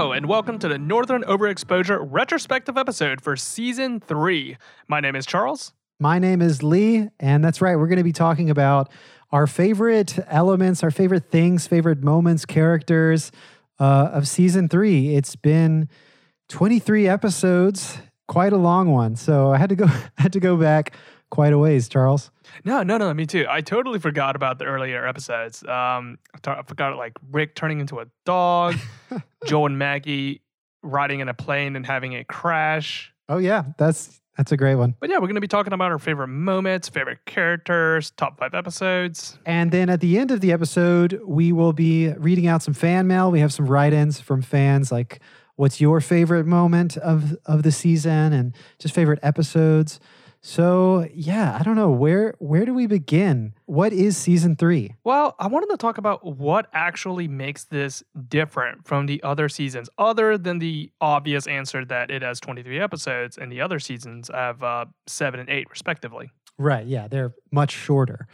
[0.00, 4.56] And welcome to the Northern Overexposure retrospective episode for season three.
[4.88, 5.74] My name is Charles.
[6.00, 7.76] My name is Lee, and that's right.
[7.76, 8.90] We're going to be talking about
[9.30, 13.30] our favorite elements, our favorite things, favorite moments, characters
[13.78, 15.14] uh, of season three.
[15.16, 15.86] It's been
[16.48, 19.16] 23 episodes, quite a long one.
[19.16, 19.86] So I had to go
[20.16, 20.96] had to go back
[21.30, 22.30] quite a ways, Charles.
[22.64, 23.46] No, no, no, me too.
[23.48, 25.64] I totally forgot about the earlier episodes.
[25.64, 28.76] Um, I forgot like Rick turning into a dog,
[29.46, 30.42] Joe and Maggie
[30.82, 33.12] riding in a plane and having it crash.
[33.28, 34.94] Oh yeah, that's that's a great one.
[34.98, 38.54] But yeah, we're going to be talking about our favorite moments, favorite characters, top five
[38.54, 39.38] episodes.
[39.44, 43.06] And then at the end of the episode, we will be reading out some fan
[43.06, 43.30] mail.
[43.30, 45.20] We have some write-ins from fans like
[45.56, 50.00] what's your favorite moment of of the season and just favorite episodes.
[50.42, 53.52] So yeah, I don't know where where do we begin?
[53.66, 54.94] What is season three?
[55.04, 59.90] Well, I wanted to talk about what actually makes this different from the other seasons,
[59.98, 64.62] other than the obvious answer that it has 23 episodes and the other seasons have
[64.62, 66.30] uh, seven and eight, respectively.
[66.56, 66.86] Right.
[66.86, 68.26] Yeah, they're much shorter.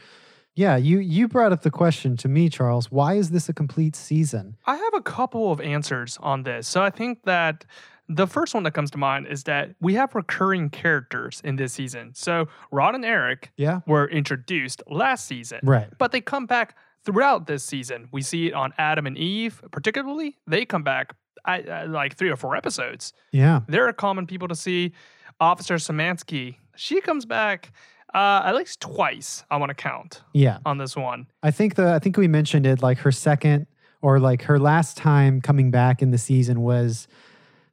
[0.54, 2.90] Yeah, you you brought up the question to me, Charles.
[2.90, 4.56] Why is this a complete season?
[4.64, 6.66] I have a couple of answers on this.
[6.66, 7.66] So I think that
[8.08, 11.72] the first one that comes to mind is that we have recurring characters in this
[11.72, 12.12] season.
[12.14, 13.80] So Ron and Eric Yeah.
[13.86, 15.88] were introduced last season, Right.
[15.98, 18.08] but they come back throughout this season.
[18.12, 20.36] We see it on Adam and Eve, particularly.
[20.46, 21.14] They come back
[21.46, 23.12] at, at like three or four episodes.
[23.32, 23.60] Yeah.
[23.68, 24.92] They're common people to see.
[25.40, 27.72] Officer Semanski, she comes back
[28.14, 29.44] uh, at least twice.
[29.50, 30.58] I want to count Yeah.
[30.64, 31.26] on this one.
[31.42, 33.66] I think the I think we mentioned it like her second
[34.00, 37.08] or like her last time coming back in the season was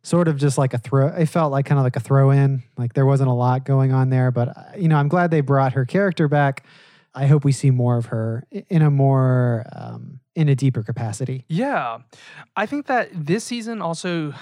[0.03, 2.61] sort of just like a throw it felt like kind of like a throw in
[2.77, 5.41] like there wasn't a lot going on there but uh, you know i'm glad they
[5.41, 6.65] brought her character back
[7.15, 11.45] i hope we see more of her in a more um, in a deeper capacity
[11.47, 11.99] Yeah.
[12.55, 14.33] I think that this season also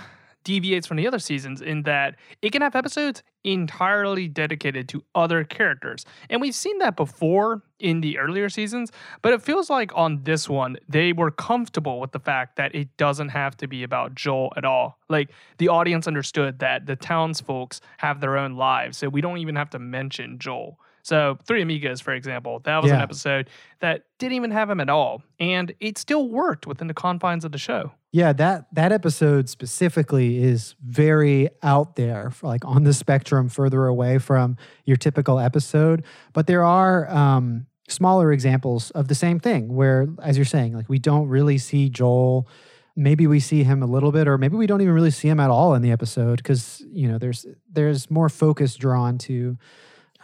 [0.44, 5.44] deviates from the other seasons in that it can have episodes entirely dedicated to other
[5.44, 6.06] characters.
[6.30, 8.92] And we've seen that before in the earlier seasons,
[9.22, 12.96] but it feels like on this one, they were comfortable with the fact that it
[12.98, 15.00] doesn't have to be about Joel at all.
[15.10, 19.56] Like the audience understood that the townsfolks have their own lives, so we don't even
[19.56, 20.78] have to mention Joel.
[21.04, 24.90] So, Three Amigos, for example, that was an episode that didn't even have him at
[24.90, 25.24] all.
[25.40, 27.92] And it still worked within the confines of the show.
[28.12, 34.18] yeah that that episode specifically is very out there like on the spectrum further away
[34.18, 36.04] from your typical episode
[36.34, 40.90] but there are um smaller examples of the same thing where as you're saying like
[40.90, 42.48] we don't really see joel
[42.98, 45.40] maybe we see him a little bit or maybe we don't even really see him
[45.40, 49.58] at all in the episode because you know there's there's more focus drawn to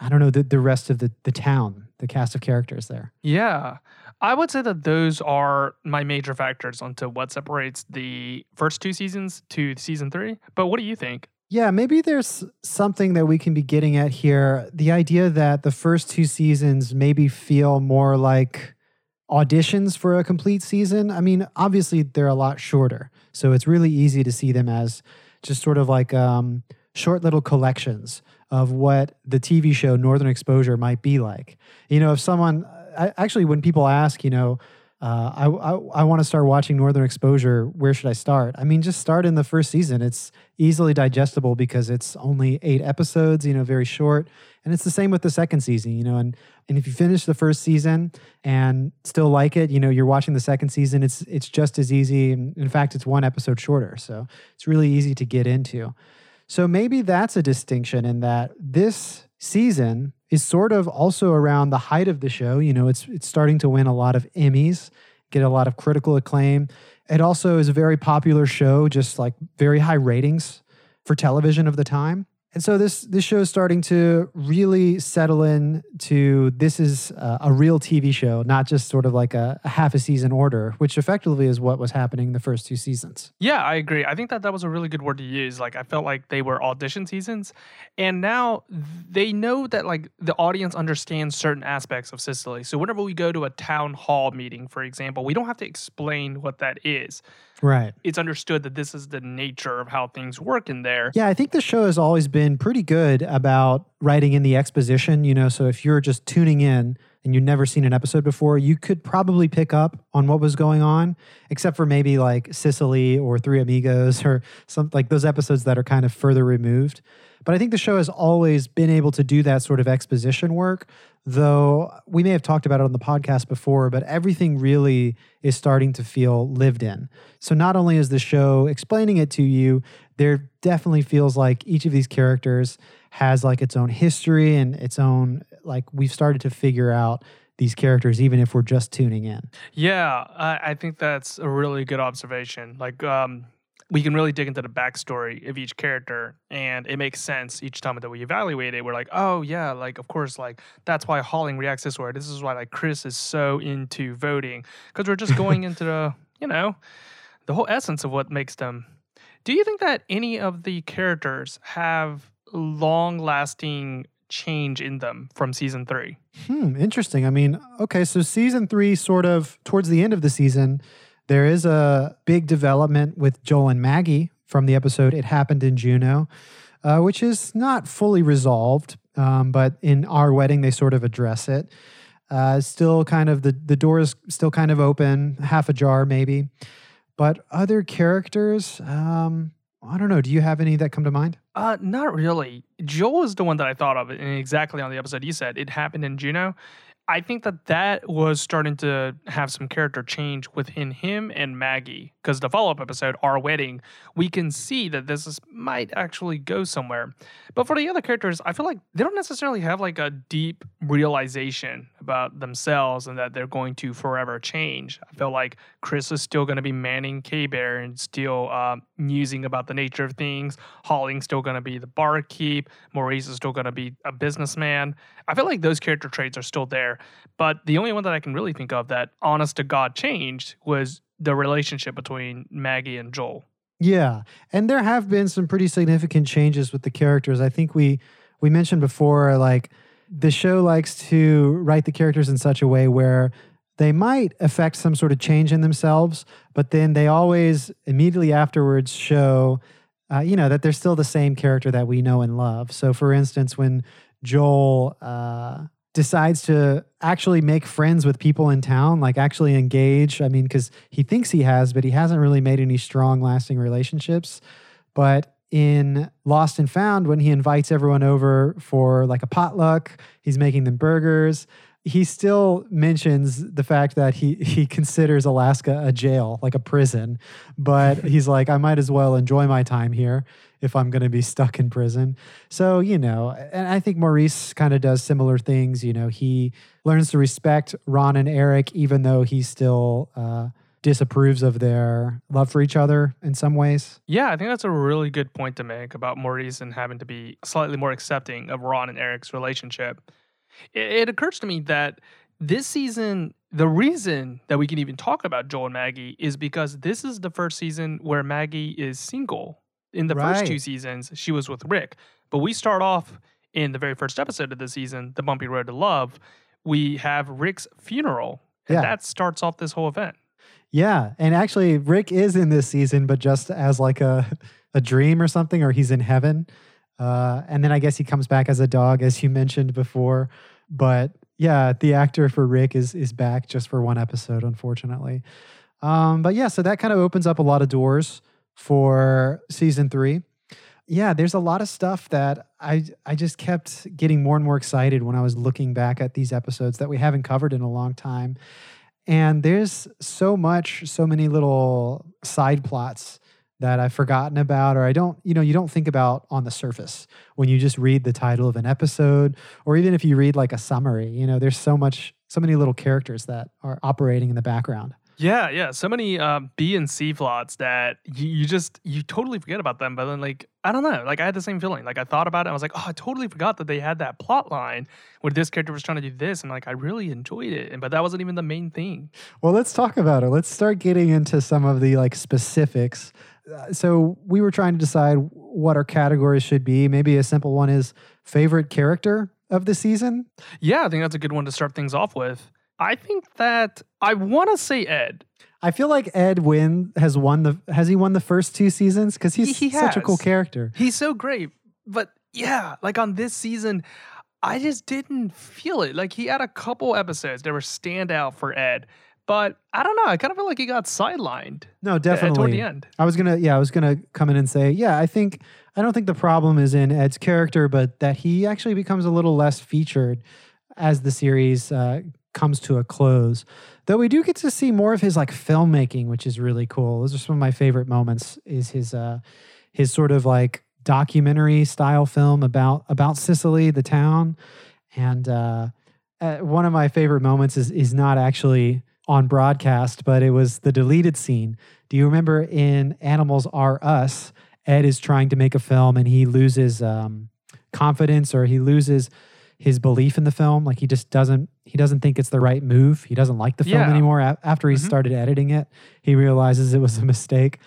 [0.00, 3.12] i don't know the, the rest of the the town the cast of characters there
[3.22, 3.78] Yeah.
[4.20, 8.92] I would say that those are my major factors onto what separates the first two
[8.92, 10.38] seasons to season three.
[10.56, 11.28] But what do you think?
[11.50, 14.68] Yeah, maybe there's something that we can be getting at here.
[14.74, 18.74] The idea that the first two seasons maybe feel more like
[19.30, 21.12] auditions for a complete season.
[21.12, 23.10] I mean, obviously they're a lot shorter.
[23.32, 25.00] So it's really easy to see them as
[25.44, 30.76] just sort of like um, short little collections of what the TV show Northern Exposure
[30.76, 31.58] might be like.
[31.88, 32.66] You know, if someone,
[32.96, 34.58] I, actually, when people ask, you know,
[35.00, 37.66] uh, I, I, I want to start watching Northern Exposure.
[37.66, 38.56] Where should I start?
[38.58, 40.02] I mean, just start in the first season.
[40.02, 44.28] It's easily digestible because it's only eight episodes, you know, very short.
[44.64, 46.16] And it's the same with the second season, you know.
[46.16, 46.36] And
[46.68, 48.10] and if you finish the first season
[48.42, 51.04] and still like it, you know, you're watching the second season.
[51.04, 52.32] It's it's just as easy.
[52.32, 55.94] In fact, it's one episode shorter, so it's really easy to get into.
[56.48, 61.78] So maybe that's a distinction in that this season is sort of also around the
[61.78, 62.58] height of the show.
[62.58, 64.90] You know, it's it's starting to win a lot of Emmys,
[65.30, 66.68] get a lot of critical acclaim.
[67.08, 70.62] It also is a very popular show, just like very high ratings
[71.04, 72.26] for television of the time.
[72.54, 77.38] And so this this show is starting to really settle in to this is uh,
[77.42, 80.74] a real TV show, not just sort of like a, a half a season order,
[80.78, 83.32] which effectively is what was happening the first two seasons.
[83.38, 84.04] Yeah, I agree.
[84.04, 85.60] I think that that was a really good word to use.
[85.60, 87.52] Like, I felt like they were audition seasons,
[87.98, 88.64] and now
[89.10, 92.64] they know that like the audience understands certain aspects of Cicely.
[92.64, 95.66] So whenever we go to a town hall meeting, for example, we don't have to
[95.66, 97.22] explain what that is.
[97.62, 97.92] Right.
[98.04, 101.10] It's understood that this is the nature of how things work in there.
[101.14, 105.24] Yeah, I think the show has always been pretty good about writing in the exposition.
[105.24, 108.58] You know, so if you're just tuning in and you've never seen an episode before,
[108.58, 111.16] you could probably pick up on what was going on,
[111.50, 115.84] except for maybe like Cicely or Three Amigos or some like those episodes that are
[115.84, 117.00] kind of further removed.
[117.44, 120.54] But I think the show has always been able to do that sort of exposition
[120.54, 120.88] work,
[121.24, 125.56] though we may have talked about it on the podcast before, but everything really is
[125.56, 127.08] starting to feel lived in.
[127.38, 129.82] So not only is the show explaining it to you,
[130.16, 132.78] there definitely feels like each of these characters
[133.10, 137.24] has like its own history and its own like we've started to figure out
[137.56, 139.40] these characters even if we're just tuning in.
[139.72, 142.76] Yeah, I, I think that's a really good observation.
[142.78, 143.46] Like um
[143.90, 147.80] we can really dig into the backstory of each character and it makes sense each
[147.80, 148.84] time that we evaluate it.
[148.84, 152.12] We're like oh yeah like of course like that's why Holling reacts this way.
[152.12, 154.64] This is why like chris is so into voting.
[154.92, 156.76] Because we're just going into the you know
[157.46, 158.86] the whole essence of what makes them.
[159.44, 165.52] Do you think that any of the characters have long lasting change in them from
[165.54, 166.18] season three?
[166.46, 167.26] Hmm, interesting.
[167.26, 170.82] I mean, okay, so season three, sort of towards the end of the season,
[171.28, 175.76] there is a big development with Joel and Maggie from the episode It Happened in
[175.76, 176.26] Juneau,
[176.82, 181.48] uh, which is not fully resolved, um, but in our wedding, they sort of address
[181.48, 181.70] it.
[182.30, 186.48] Uh, still kind of the, the door is still kind of open, half ajar maybe.
[187.16, 189.52] But other characters, um,
[189.82, 190.20] I don't know.
[190.20, 191.38] Do you have any that come to mind?
[191.54, 192.64] Uh, not really.
[192.84, 195.70] Joel is the one that I thought of, exactly on the episode you said it
[195.70, 196.54] happened in Juneau.
[197.10, 202.12] I think that that was starting to have some character change within him and Maggie.
[202.22, 203.80] Because the follow up episode, Our Wedding,
[204.14, 207.14] we can see that this is, might actually go somewhere.
[207.54, 210.66] But for the other characters, I feel like they don't necessarily have like a deep
[210.82, 215.00] realization about themselves and that they're going to forever change.
[215.10, 218.76] I feel like Chris is still going to be manning K Bear and still uh,
[218.96, 220.56] musing about the nature of things.
[220.84, 222.68] Holling's still going to be the barkeep.
[222.94, 224.94] Maurice is still going to be a businessman.
[225.26, 226.98] I feel like those character traits are still there.
[227.36, 230.56] But the only one that I can really think of that honest to God changed
[230.64, 233.44] was the relationship between Maggie and Joel.
[233.80, 234.22] Yeah,
[234.52, 237.40] and there have been some pretty significant changes with the characters.
[237.40, 238.00] I think we
[238.40, 239.70] we mentioned before, like
[240.10, 243.30] the show likes to write the characters in such a way where
[243.76, 246.24] they might affect some sort of change in themselves,
[246.54, 249.60] but then they always immediately afterwards show,
[250.12, 252.72] uh, you know, that they're still the same character that we know and love.
[252.72, 253.84] So, for instance, when
[254.24, 260.20] Joel uh, decides to actually make friends with people in town, like actually engage.
[260.20, 263.58] I mean, because he thinks he has, but he hasn't really made any strong, lasting
[263.58, 264.40] relationships.
[264.94, 270.38] But in Lost and Found, when he invites everyone over for like a potluck, he's
[270.38, 271.46] making them burgers.
[271.84, 277.18] He still mentions the fact that he he considers Alaska a jail, like a prison,
[277.56, 280.24] but he's like, I might as well enjoy my time here
[280.60, 282.16] if I'm going to be stuck in prison.
[282.50, 285.84] So, you know, and I think Maurice kind of does similar things.
[285.84, 286.52] You know, he
[286.84, 290.48] learns to respect Ron and Eric, even though he still uh,
[290.82, 294.00] disapproves of their love for each other in some ways.
[294.06, 297.04] Yeah, I think that's a really good point to make about Maurice and having to
[297.04, 300.10] be slightly more accepting of Ron and Eric's relationship.
[300.72, 302.00] It, it occurs to me that
[302.40, 306.78] this season, the reason that we can even talk about Joel and Maggie is because
[306.78, 309.60] this is the first season where Maggie is single
[309.92, 310.38] in the right.
[310.38, 311.96] first two seasons, she was with Rick.
[312.30, 313.18] But we start off
[313.52, 316.18] in the very first episode of the season, The Bumpy Road to Love.
[316.64, 318.42] We have Rick's funeral.
[318.68, 318.82] And yeah.
[318.82, 320.16] that starts off this whole event.
[320.70, 321.14] Yeah.
[321.18, 324.26] And actually, Rick is in this season, but just as like a,
[324.74, 326.46] a dream or something, or he's in heaven.
[326.98, 330.28] Uh, and then I guess he comes back as a dog, as you mentioned before.
[330.68, 335.22] But yeah, the actor for Rick is is back just for one episode, unfortunately.
[335.80, 338.20] Um, but yeah, so that kind of opens up a lot of doors
[338.54, 340.22] for season three.
[340.88, 344.56] Yeah, there's a lot of stuff that I I just kept getting more and more
[344.56, 347.70] excited when I was looking back at these episodes that we haven't covered in a
[347.70, 348.36] long time.
[349.08, 353.18] And there's so much, so many little side plots
[353.58, 356.50] that I've forgotten about, or I don't, you know, you don't think about on the
[356.50, 360.36] surface when you just read the title of an episode, or even if you read
[360.36, 361.08] like a summary.
[361.08, 364.94] You know, there's so much, so many little characters that are operating in the background.
[365.18, 365.72] Yeah, yeah.
[365.72, 369.80] So many uh, B and C plots that you, you just you totally forget about
[369.80, 369.96] them.
[369.96, 371.84] But then like I don't know, like I had the same feeling.
[371.84, 373.98] Like I thought about it, I was like, oh, I totally forgot that they had
[373.98, 374.86] that plot line
[375.20, 377.72] where this character was trying to do this, and like I really enjoyed it.
[377.72, 379.10] And but that wasn't even the main thing.
[379.42, 380.28] Well, let's talk about it.
[380.28, 383.12] Let's start getting into some of the like specifics.
[383.52, 386.86] Uh, so we were trying to decide what our categories should be.
[386.86, 390.26] Maybe a simple one is favorite character of the season.
[390.60, 392.50] Yeah, I think that's a good one to start things off with.
[392.78, 395.24] I think that I want to say Ed.
[395.60, 399.14] I feel like Ed Wynn has won the has he won the first two seasons
[399.14, 400.72] because he's he, such a cool character.
[400.76, 401.50] He's so great,
[401.86, 403.82] but yeah, like on this season,
[404.42, 405.96] I just didn't feel it.
[405.96, 408.86] Like he had a couple episodes that were standout for Ed,
[409.26, 410.06] but I don't know.
[410.06, 411.64] I kind of feel like he got sidelined.
[411.82, 412.36] No, definitely.
[412.36, 412.86] toward the end.
[412.98, 415.42] I was gonna, yeah, I was gonna come in and say, yeah, I think
[415.74, 419.10] I don't think the problem is in Ed's character, but that he actually becomes a
[419.10, 420.22] little less featured
[420.76, 422.02] as the series uh,
[422.34, 423.44] comes to a close.
[423.86, 427.00] Though we do get to see more of his like filmmaking, which is really cool.
[427.00, 428.38] Those are some of my favorite moments.
[428.44, 429.20] Is his uh,
[429.72, 434.36] his sort of like documentary style film about about Cicely, the town,
[434.96, 435.68] and uh,
[436.20, 440.60] uh, one of my favorite moments is is not actually on broadcast, but it was
[440.60, 441.56] the deleted scene.
[441.88, 444.32] Do you remember in Animals R Us?
[444.66, 447.30] Ed is trying to make a film and he loses um,
[447.72, 449.08] confidence or he loses
[449.58, 450.64] his belief in the film.
[450.64, 453.04] Like he just doesn't he doesn't think it's the right move.
[453.04, 453.90] He doesn't like the film Yeah.
[453.90, 454.20] anymore.
[454.20, 454.80] A- after he Mhm.
[454.86, 455.68] started editing it,
[456.02, 457.58] he realizes it was a mistake.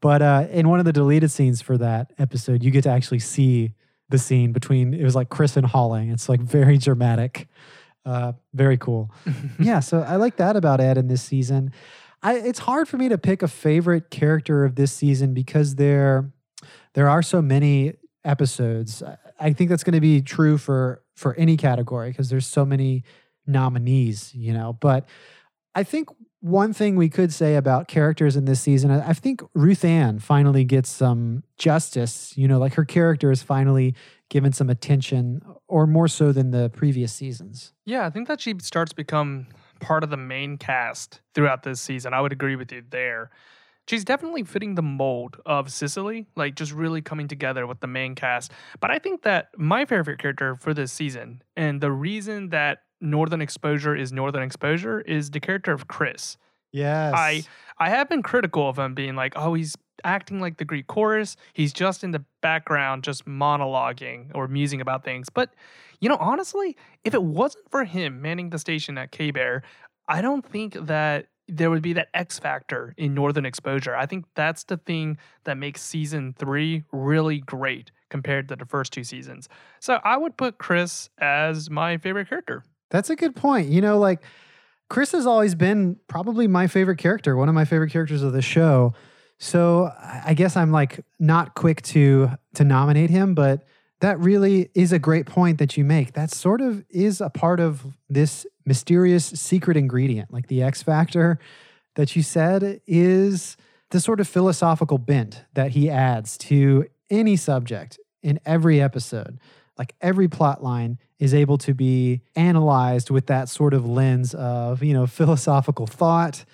[0.00, 3.18] But uh, in one of the deleted scenes for that episode, you get to actually
[3.18, 3.72] see
[4.08, 6.10] the scene between it was like Chris and Holling.
[6.10, 7.48] It's like very dramatic,
[8.06, 9.10] uh, very cool.
[9.60, 11.70] yeah, so I like that about Ed in this season.
[12.22, 16.32] I, it's hard for me to pick a favorite character of this season because there
[16.94, 17.92] there are so many
[18.24, 19.02] episodes.
[19.02, 22.64] I- I think that's going to be true for for any category because there's so
[22.66, 23.04] many
[23.50, 24.72] nominees, you know.
[24.80, 25.06] But
[25.74, 26.08] I think
[26.40, 30.64] one thing we could say about characters in this season, I think Ruth Ann finally
[30.64, 32.32] gets some justice.
[32.36, 33.94] You know, like her character is finally
[34.30, 37.72] given some attention, or more so than the previous seasons.
[37.84, 39.48] Yeah, I think that she starts to become
[39.80, 42.14] part of the main cast throughout this season.
[42.14, 43.30] I would agree with you there.
[43.88, 48.14] She's definitely fitting the mold of Cicely, like just really coming together with the main
[48.14, 48.52] cast.
[48.78, 53.40] But I think that my favorite character for this season, and the reason that Northern
[53.40, 56.36] Exposure is Northern Exposure, is the character of Chris.
[56.72, 57.42] Yes, I
[57.78, 61.36] I have been critical of him being like, oh, he's acting like the Greek chorus.
[61.52, 65.28] He's just in the background, just monologuing or musing about things.
[65.28, 65.54] But
[66.00, 69.62] you know, honestly, if it wasn't for him manning the station at K Bear,
[70.08, 73.96] I don't think that there would be that X factor in Northern Exposure.
[73.96, 78.92] I think that's the thing that makes season three really great compared to the first
[78.92, 79.48] two seasons.
[79.80, 82.62] So I would put Chris as my favorite character.
[82.90, 83.68] That's a good point.
[83.68, 84.22] You know, like
[84.88, 88.42] Chris has always been probably my favorite character, one of my favorite characters of the
[88.42, 88.92] show.
[89.38, 93.64] So I guess I'm like not quick to to nominate him, but
[94.00, 96.14] that really is a great point that you make.
[96.14, 101.38] That sort of is a part of this mysterious secret ingredient, like the X factor
[101.96, 103.56] that you said is
[103.90, 109.38] the sort of philosophical bent that he adds to any subject in every episode.
[109.80, 114.82] Like every plot line is able to be analyzed with that sort of lens of,
[114.82, 116.44] you know, philosophical thought,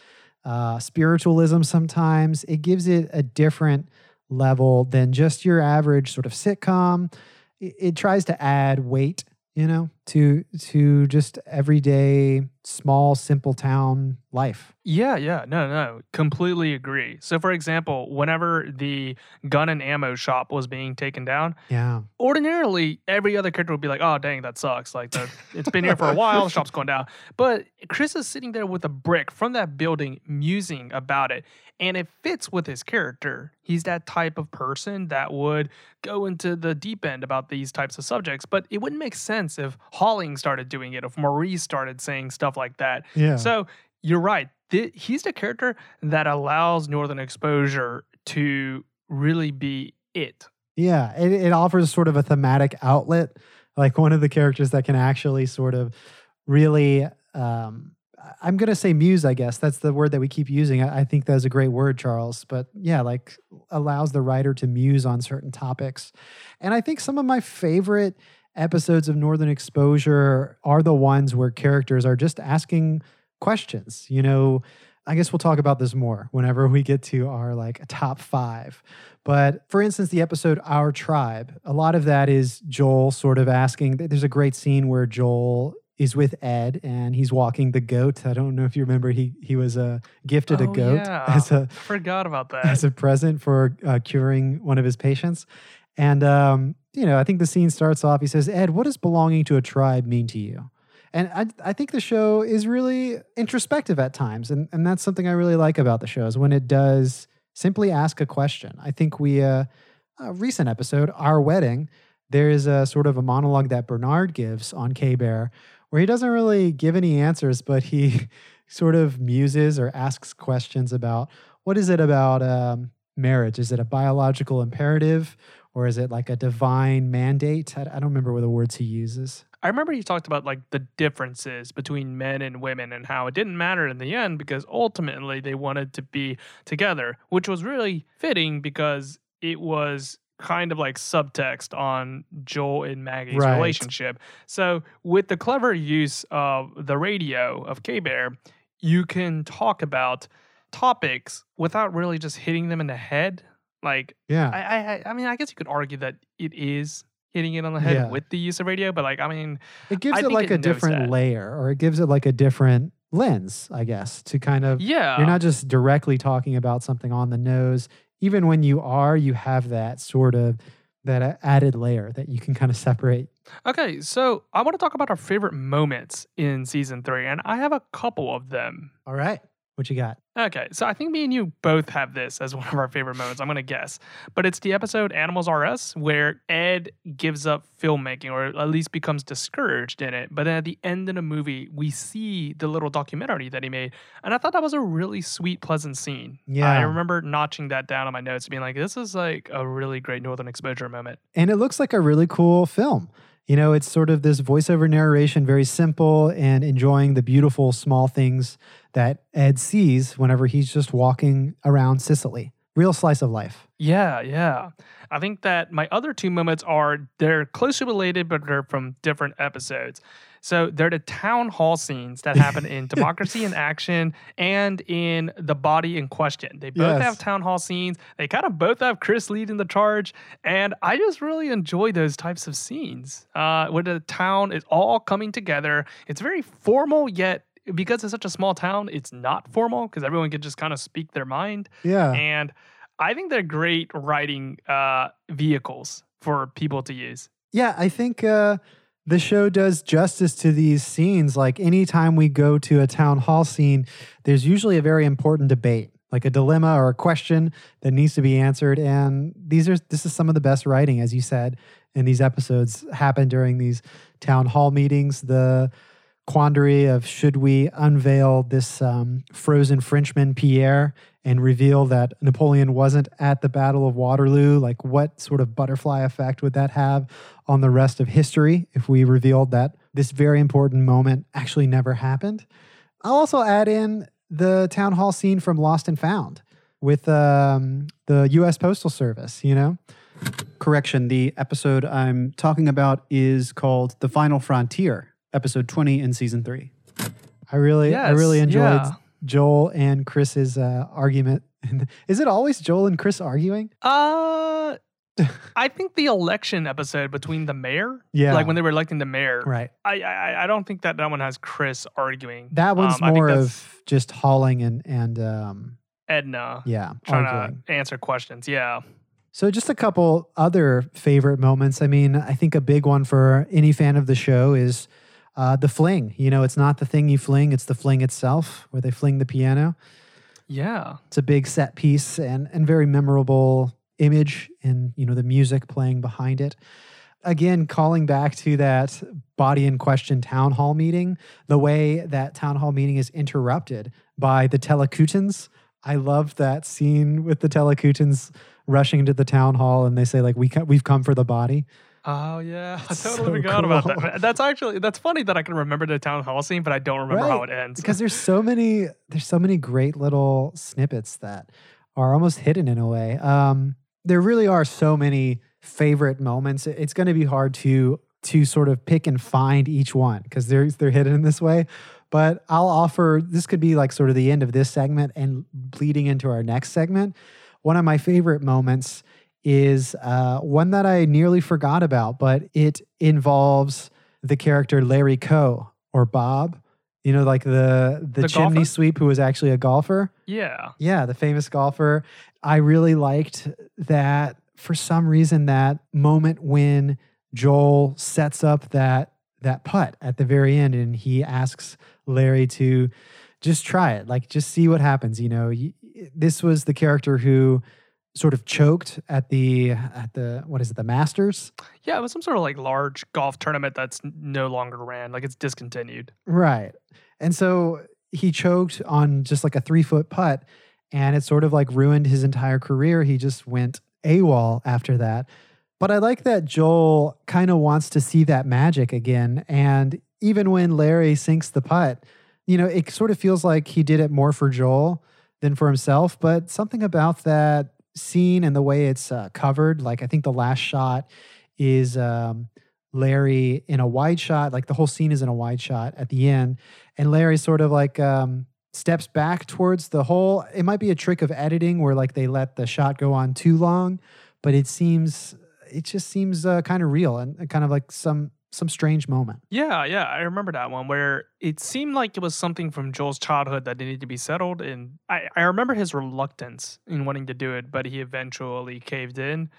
[0.44, 2.44] uh, spiritualism sometimes.
[2.44, 3.88] It gives it a different
[4.30, 7.12] level than just your average sort of sitcom.
[7.58, 9.24] It, it tries to add weight,
[9.56, 14.74] you know, to to just everyday small simple town life.
[14.82, 17.18] Yeah, yeah, no, no, completely agree.
[17.20, 19.16] So, for example, whenever the
[19.48, 22.02] gun and ammo shop was being taken down, Yeah.
[22.20, 24.94] ordinarily every other character would be like, "Oh, dang, that sucks!
[24.94, 28.26] Like, the, it's been here for a while, the shop's going down." But Chris is
[28.26, 31.44] sitting there with a brick from that building, musing about it,
[31.78, 33.52] and it fits with his character.
[33.62, 35.68] He's that type of person that would
[36.02, 38.46] go into the deep end about these types of subjects.
[38.46, 42.56] But it wouldn't make sense if Holling started doing it, if Maurice started saying stuff
[42.56, 43.04] like that.
[43.14, 43.36] Yeah.
[43.36, 43.66] So
[44.02, 44.48] you're right.
[44.70, 50.46] Th- he's the character that allows Northern Exposure to really be it.
[50.76, 53.36] Yeah, it, it offers sort of a thematic outlet,
[53.76, 55.94] like one of the characters that can actually sort of
[56.46, 57.06] really.
[57.32, 57.92] Um,
[58.42, 59.58] I'm going to say muse, I guess.
[59.58, 60.82] That's the word that we keep using.
[60.82, 62.44] I, I think that's a great word, Charles.
[62.44, 63.38] But yeah, like
[63.70, 66.12] allows the writer to muse on certain topics.
[66.60, 68.16] And I think some of my favorite
[68.56, 73.02] episodes of Northern Exposure are the ones where characters are just asking
[73.40, 74.06] questions.
[74.08, 74.62] You know,
[75.06, 78.82] I guess we'll talk about this more whenever we get to our like top five.
[79.24, 83.48] But for instance, the episode Our Tribe, a lot of that is Joel sort of
[83.48, 83.96] asking.
[83.98, 88.26] There's a great scene where Joel is with Ed and he's walking the goat.
[88.26, 91.24] I don't know if you remember he he was uh, gifted a Oh, goat yeah.
[91.28, 92.66] as a Forgot about that.
[92.66, 95.46] as a present for uh, curing one of his patients.
[95.96, 98.20] And um, you know, I think the scene starts off.
[98.20, 100.70] He says, "Ed, what does belonging to a tribe mean to you?"
[101.12, 105.26] And I, I think the show is really introspective at times, and and that's something
[105.26, 108.78] I really like about the show is when it does simply ask a question.
[108.82, 109.64] I think we uh,
[110.18, 111.88] a recent episode, our wedding,
[112.30, 115.50] there is a sort of a monologue that Bernard gives on K Bear
[115.90, 118.28] where he doesn't really give any answers, but he
[118.66, 121.30] sort of muses or asks questions about
[121.64, 123.58] what is it about um, marriage?
[123.58, 125.36] Is it a biological imperative
[125.76, 127.76] or is it like a divine mandate?
[127.76, 129.44] I, I don't remember what the words he uses.
[129.62, 133.34] I remember he talked about like the differences between men and women and how it
[133.34, 138.06] didn't matter in the end because ultimately they wanted to be together, which was really
[138.16, 143.54] fitting because it was kind of like subtext on Joel and Maggie's Right.
[143.54, 144.18] relationship.
[144.46, 148.30] So, with the clever use of the radio of K Bear,
[148.80, 150.26] you can talk about
[150.72, 153.42] topics without really just hitting them in the head.
[153.82, 154.50] Like, Yeah.
[154.52, 154.60] I,
[154.94, 157.80] I, I- mean, I guess you could argue that it is hitting it on the
[157.80, 158.08] head Yeah.
[158.08, 159.58] with the use of radio, but like, I mean,
[159.90, 161.10] it gives I it like it a different that.
[161.10, 165.18] layer or it gives it like a different lens, I guess, to kind of yeah,
[165.18, 167.88] you're not just directly talking about something on the nose.
[168.22, 170.56] Even when you are, you have that sort of
[171.04, 173.28] that added layer that you can kind of separate.
[173.66, 177.56] Okay, so I want to talk about our favorite moments in season three, and I
[177.58, 178.90] have a couple of them.
[179.06, 179.40] All right.
[179.76, 180.16] What you got?
[180.38, 183.16] Okay, so I think me and you both have this as one of our favorite
[183.16, 183.42] moments.
[183.42, 183.98] I'm going to guess.
[184.34, 188.90] But it's the episode Animals R Us where Ed gives up filmmaking or at least
[188.90, 190.30] becomes discouraged in it.
[190.32, 193.68] But then at the end of the movie, we see the little documentary that he
[193.68, 193.92] made.
[194.24, 196.38] And I thought that was a really sweet, pleasant scene.
[196.46, 199.66] Yeah, I remember notching that down on my notes, being like, this is like a
[199.68, 201.18] really great Northern Exposure moment.
[201.34, 203.10] And it looks like a really cool film.
[203.46, 208.08] You know, it's sort of this voiceover narration, very simple and enjoying the beautiful small
[208.08, 208.58] things
[208.92, 212.52] that Ed sees whenever he's just walking around Cicely.
[212.74, 213.68] Real slice of life.
[213.78, 214.70] Yeah, yeah.
[215.10, 219.34] I think that my other two moments are they're closely related, but they're from different
[219.38, 220.00] episodes.
[220.46, 225.56] So they're the town hall scenes that happen in Democracy in Action and in The
[225.56, 226.60] Body in Question.
[226.60, 227.02] They both Yes.
[227.02, 227.96] have town hall scenes.
[228.16, 232.16] They kind of both have Chris leading the charge, and I just really enjoy those
[232.16, 235.84] types of scenes uh, where the town is all coming together.
[236.06, 240.30] It's very formal, yet because it's such a small town, it's not formal because everyone
[240.30, 242.12] can just kind of speak their mind Yeah.
[242.12, 242.52] and
[243.00, 247.28] I think they're great writing uh, vehicles for people to use.
[247.52, 248.58] Yeah, I think uh,
[249.06, 251.36] the show does justice to these scenes.
[251.36, 253.86] Like anytime we go to a town hall scene,
[254.24, 258.22] there's usually a very important debate, like a dilemma or a question that needs to
[258.22, 258.78] be answered.
[258.78, 261.56] And these are this is some of the best writing, as you said,
[261.94, 263.80] in these episodes happen during these
[264.20, 265.22] town hall meetings.
[265.22, 265.70] The
[266.26, 273.08] quandary of should we unveil this um, frozen Frenchman Pierre and reveal that Napoleon wasn't
[273.18, 274.58] at the Battle of Waterloo?
[274.58, 277.06] Like, what sort of butterfly effect would that have
[277.46, 281.94] on the rest of history if we revealed that this very important moment actually never
[281.94, 282.46] happened?
[283.02, 286.42] I'll also add in the town hall scene from Lost and Found
[286.80, 288.58] with um, the U.S.
[288.58, 289.78] Postal Service, you know?
[290.58, 296.42] Correction, the episode I'm talking about is called The Final Frontier, episode 20 in season
[296.42, 296.72] 3.
[297.52, 298.92] I really, I really enjoyed yeah.
[299.24, 301.42] Joel and Chris's uh, argument.
[302.08, 303.70] Is it always Joel and Chris arguing?
[303.82, 304.76] Uh,
[305.56, 308.34] I think the election episode between the mayor, Yeah.
[308.34, 309.70] like when they were electing the mayor, Right.
[309.84, 312.48] I, I I don't think that that one has Chris arguing.
[312.52, 317.62] That one's Um, more of just Holling and and um, Edna yeah, trying arguing.
[317.66, 318.46] to answer questions.
[318.48, 318.80] Yeah,
[319.32, 321.80] So just a couple other favorite moments.
[321.80, 324.88] I mean, I think a big one for any fan of the show is
[325.36, 326.14] uh, the fling.
[326.16, 329.18] You know, it's not the thing you fling; it's the fling itself, where they fling
[329.18, 329.74] the piano.
[330.48, 335.22] yeah, It's a big set piece and and very memorable image, and you know the
[335.22, 336.56] music playing behind it.
[337.24, 339.02] Again, calling back to that
[339.36, 341.18] body in question town hall meeting,
[341.48, 345.48] the way that town hall meeting is interrupted by the Telekutans.
[345.82, 348.30] I love that scene with the Telekutans
[348.68, 351.24] rushing to the town hall and they say like we co- we've come for the
[351.24, 351.64] body.
[352.06, 354.20] Oh yeah, I totally so forgot about that.
[354.20, 357.00] That's actually that's funny that I can remember the town hall scene, but I don't
[357.00, 357.80] remember how it ends.
[357.80, 361.50] because there's so many there's so many great little snippets that
[361.96, 363.18] are almost hidden in a way.
[363.18, 366.68] Um there really are so many favorite moments.
[366.68, 370.46] It's going to be hard to to sort of pick and find each one because
[370.46, 371.66] they're they're hidden in this way.
[372.10, 375.44] But i'll offer this could be like sort of the end of this segment and
[375.52, 377.16] bleeding into our next segment.
[377.62, 379.02] One of my favorite moments
[379.48, 383.90] is uh, one that i nearly forgot about but it involves
[384.22, 386.60] the character larry coe or bob
[387.04, 388.64] you know, like the the, The chimney golfer?
[388.64, 390.10] sweep who was actually a golfer.
[390.26, 392.02] yeah, Yeah, the famous golfer.
[392.42, 393.46] I really liked
[393.78, 396.98] that for some reason that moment when
[397.32, 402.90] Joel sets up that that putt at the very end and he asks Larry to
[403.40, 405.52] just try it, like just see what happens, you know.
[406.12, 407.62] This was the character who
[408.16, 411.52] sort of choked at the at the what is it, the Masters?
[411.84, 411.98] yeah.
[411.98, 415.36] It was some sort of like large golf tournament that's no longer ran, like it's
[415.36, 416.12] discontinued.
[416.26, 416.72] Right.
[417.20, 420.44] And so he choked on just like a three foot putt,
[420.92, 423.04] and it sort of like ruined his entire career.
[423.04, 425.28] He just went AWOL after that.
[425.78, 429.44] But I like that Joel kind of wants to see that magic again.
[429.46, 432.04] And even when Larry sinks the putt,
[432.46, 435.04] you know, it sort of feels like he did it more for Joel
[435.42, 436.18] than for himself.
[436.18, 440.32] But something about that scene and the way it's uh, covered, like I think the
[440.32, 441.10] last shot
[441.58, 442.48] is um,
[442.92, 446.08] Larry in a wide shot, like the whole scene is in a wide shot at
[446.08, 446.58] the end.
[446.96, 450.44] And Larry sort of like um, steps back towards the hole.
[450.54, 453.34] It might be a trick of editing where like they let the shot go on
[453.34, 454.00] too long,
[454.42, 455.34] but it seems,
[455.70, 459.40] it just seems uh, kind of real and kind of like some some strange moment.
[459.50, 463.18] Yeah, yeah, I remember that one where it seemed like it was something from Joel's
[463.18, 467.34] childhood that needed to be settled, and I, I remember his reluctance in wanting to
[467.34, 469.50] do it, but he eventually caved in,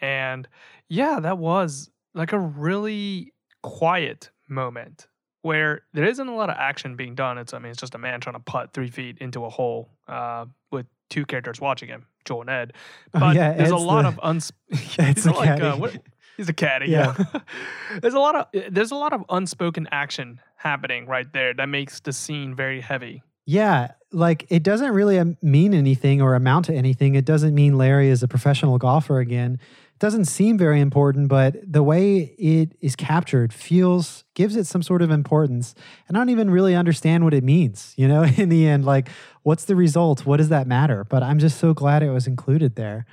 [0.00, 0.48] and
[0.88, 5.06] yeah, that was like a really quiet moment
[5.42, 7.38] where there isn't a lot of action being done.
[7.38, 9.90] It's I mean it's just a man trying to putt three feet into a hole
[10.08, 12.72] uh, with two characters watching him, Joel and Ed.
[13.14, 14.52] Oh, But yeah, there's a lot the- of uns.
[14.98, 15.96] Ed's the like, uh, what,
[16.36, 16.90] he's a caddy.
[16.90, 17.14] Yeah.
[18.00, 22.00] there's a lot of there's a lot of unspoken action happening right there that makes
[22.00, 23.22] the scene very heavy.
[23.46, 27.14] Yeah, like it doesn't really um, mean anything or amount to anything.
[27.14, 29.60] It doesn't mean Larry is a professional golfer again.
[29.92, 34.82] It doesn't seem very important, but the way it is captured feels gives it some
[34.82, 35.74] sort of importance.
[36.08, 39.08] And I don't even really understand what it means, you know, in the end like
[39.44, 40.26] what's the result?
[40.26, 41.04] What does that matter?
[41.04, 43.06] But I'm just so glad it was included there.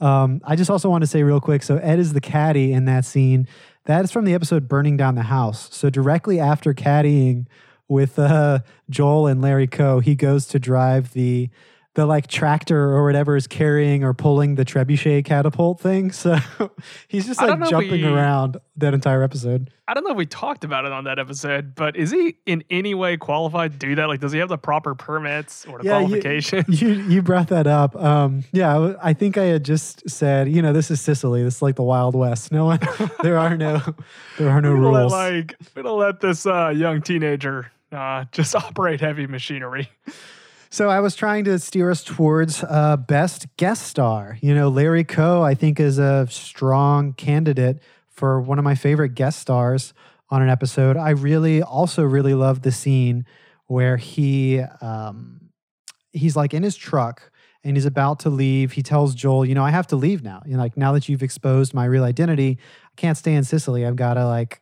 [0.00, 2.86] Um, I just also want to say real quick so Ed is the caddy in
[2.86, 3.46] that scene.
[3.84, 5.74] That is from the episode Burning Down the House.
[5.74, 7.46] So directly after caddying
[7.88, 11.50] with uh, Joel and Larry Coe, he goes to drive the
[11.94, 16.12] the like tractor or whatever is carrying or pulling the trebuchet catapult thing.
[16.20, 16.38] So
[17.08, 19.70] he's just like jumping we- around that entire episode.
[19.88, 22.62] I don't know if we talked about it on that episode, but is he in
[22.70, 24.06] any way qualified to do that?
[24.06, 26.80] Like, does he have the proper permits or the Yeah, you- qualifications?
[26.82, 27.96] You you brought that up.
[27.96, 31.42] Um, yeah, I think I had just said, you know, this is Cicely.
[31.42, 32.52] This is like the Wild West.
[32.52, 32.78] No one,
[33.22, 33.82] there are no,
[34.38, 35.12] there are no we let, rules.
[35.12, 39.88] like we don't let this uh, young teenager uh, just operate heavy machinery.
[40.72, 44.38] So I was trying to steer us towards uh, best guest star.
[44.40, 49.16] You know, Larry Coe, I think, is a strong candidate for one of my favorite
[49.16, 49.92] guest stars
[50.28, 50.96] on an episode.
[50.96, 53.26] I really also really love the scene
[53.66, 55.50] where he um,
[56.12, 57.32] he's like in his truck
[57.64, 58.70] and he's about to leave.
[58.70, 60.40] He tells Joel, you know, I have to leave now.
[60.46, 63.84] You know, like now that you've exposed my real identity, I can't stay in Cicely.
[63.84, 64.60] I've got to like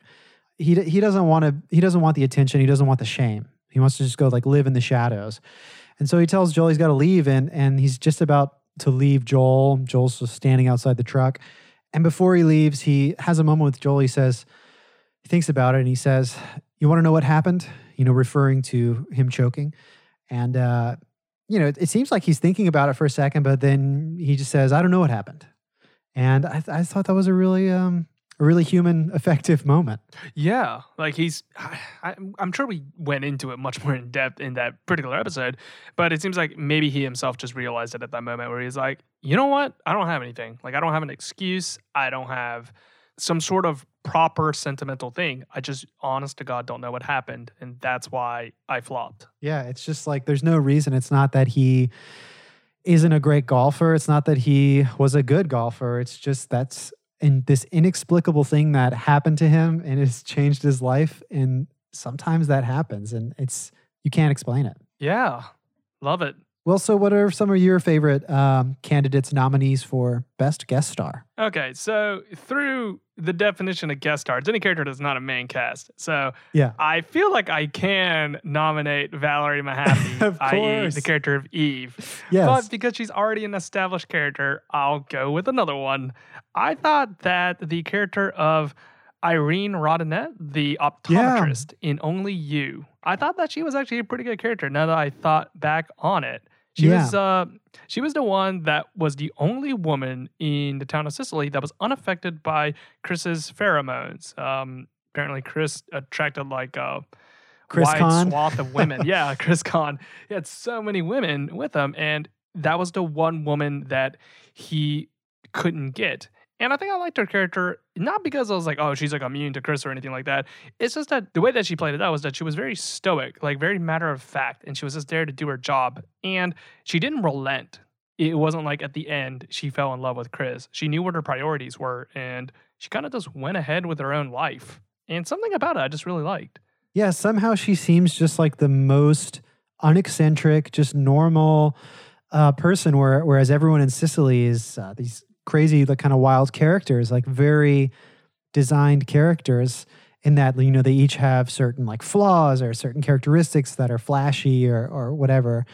[0.57, 2.61] he he doesn't want to he doesn't want the attention.
[2.63, 3.47] He doesn't want the shame.
[3.69, 5.43] He wants to just go like live in the shadows.
[5.99, 8.91] And so he tells Joel he's got to leave, and and he's just about to
[8.91, 9.79] leave Joel.
[9.79, 11.39] Joel's just standing outside the truck,
[11.93, 13.99] and before he leaves, he has a moment with Joel.
[13.99, 14.47] He says,
[15.23, 16.37] he thinks about it, and he says,
[16.79, 19.75] "You want to know what happened?" You know, referring to him choking,
[20.31, 20.97] and uh,
[21.49, 24.17] you know, it, it seems like he's thinking about it for a second, but then
[24.21, 25.47] he just says, "I don't know what happened,"
[26.15, 28.07] and I, I thought that was a really um
[28.41, 30.01] a really human, effective moment.
[30.35, 31.43] Yeah, like he's.
[31.57, 35.57] I, I'm sure we went into it much more in depth in that particular episode,
[35.97, 38.77] but it seems like maybe he himself just realized it at that moment where he's
[38.77, 39.75] like, you know what?
[39.85, 40.59] I don't have anything.
[40.63, 41.79] Like I don't have an excuse.
[41.95, 42.73] I don't have
[43.19, 45.45] some sort of proper sentimental thing.
[45.53, 49.27] I just, honest to God, don't know what happened, and that's why I flopped.
[49.41, 50.93] Yeah, it's just like there's no reason.
[50.93, 51.91] It's not that he
[52.85, 53.95] isn't a great golfer.
[53.95, 56.01] It's not that he was a good golfer.
[56.01, 60.81] It's just that's and this inexplicable thing that happened to him and it's changed his
[60.81, 61.23] life.
[61.31, 63.73] And sometimes that happens and it's
[64.05, 64.77] you can't explain it.
[64.99, 65.43] Yeah,
[66.01, 66.37] love it.
[66.69, 71.25] Well, so what are some of your favorite um, candidates nominees for best guest star?
[71.39, 75.49] Okay, so through the definition of guest star, it's any character that's not a main
[75.49, 75.91] cast.
[75.97, 76.73] So Yeah.
[76.79, 82.23] I feel like I can nominate Valerie Mahaffey, i.e., the character of Eve.
[82.31, 82.47] Yes.
[82.47, 86.13] But because she's already an established character, I'll go with another one.
[86.55, 88.75] I thought that the character of
[89.25, 94.25] Irene Rodinette, the optometrist in Only You, I thought that she was actually a pretty
[94.25, 94.69] good character.
[94.69, 96.43] Now that I thought back on it,
[96.79, 97.03] she Yeah.
[97.03, 97.45] was uh,
[97.87, 101.61] she was the one that was the only woman in the town of Cicely that
[101.63, 104.39] was unaffected by Chris's pheromones.
[104.39, 107.01] Um, apparently, Chris attracted like a
[107.69, 108.31] Chris wide Kahn.
[108.31, 109.03] swath of women.
[109.05, 109.99] yeah, Chris Khan.
[110.29, 114.17] He had so many women with him, and that was the one woman that
[114.55, 115.09] he
[115.53, 116.29] couldn't get.
[116.61, 119.23] And I think I liked her character not because I was like, oh, she's like
[119.23, 120.47] immune to Chris or anything like that.
[120.79, 122.75] It's just that the way that she played it out was that she was very
[122.75, 126.03] stoic, like very matter of fact, and she was just there to do her job.
[126.25, 127.81] And she didn't relent.
[128.19, 130.69] It wasn't like at the end she fell in love with Chris.
[130.73, 134.13] She knew what her priorities were, and she kind of just went ahead with her
[134.13, 134.81] own life.
[135.09, 136.59] And something about it I just really liked.
[136.93, 139.41] Yeah, somehow she seems just like the most
[139.81, 141.77] uneccentric, just normal
[142.33, 142.97] uh, person.
[142.99, 147.27] Where, whereas everyone in Cicely is uh, these crazy, like kind of wild characters, like
[147.27, 147.91] very
[148.53, 149.87] designed characters
[150.23, 153.99] in that you know they each have certain like flaws or certain characteristics that are
[153.99, 155.65] flashy or or whatever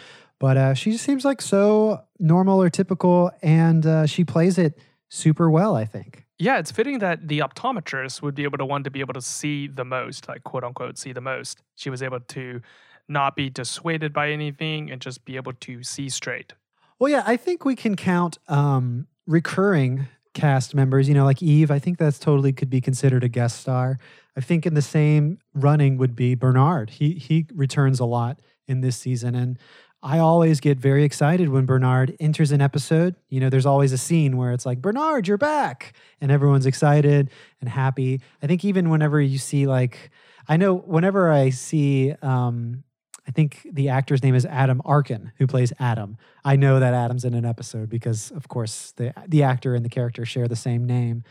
[0.41, 4.79] but uh, she just seems like so normal or typical and uh, she plays it
[5.09, 8.83] super well i think Yeah, it's fitting that the optometrist would be able to one
[8.85, 11.63] to be able to see the most, like quote unquote, see the most.
[11.77, 12.61] She was able to
[13.09, 16.53] not be dissuaded by anything and just be able to see straight.
[16.99, 21.71] well yeah i think we can count um recurring cast members you know like eve
[21.71, 23.99] i think that's totally could be considered a guest star
[24.37, 28.81] i think in the same running would be bernard he he returns a lot in
[28.81, 29.59] this season and
[30.07, 33.17] I always get very excited when Bernard enters an episode.
[33.31, 35.95] You know, there's always a scene where it's like, Bernard, you're back.
[36.21, 38.21] And everyone's excited and happy.
[38.43, 40.11] I think even whenever you see, like,
[40.47, 42.85] I know whenever I see, um,
[43.27, 46.19] I think the actor's name is Adam Arkin, who plays Adam.
[46.45, 49.89] I know that Adam's in an episode because, of course, the the actor and the
[49.89, 51.25] character share the same name.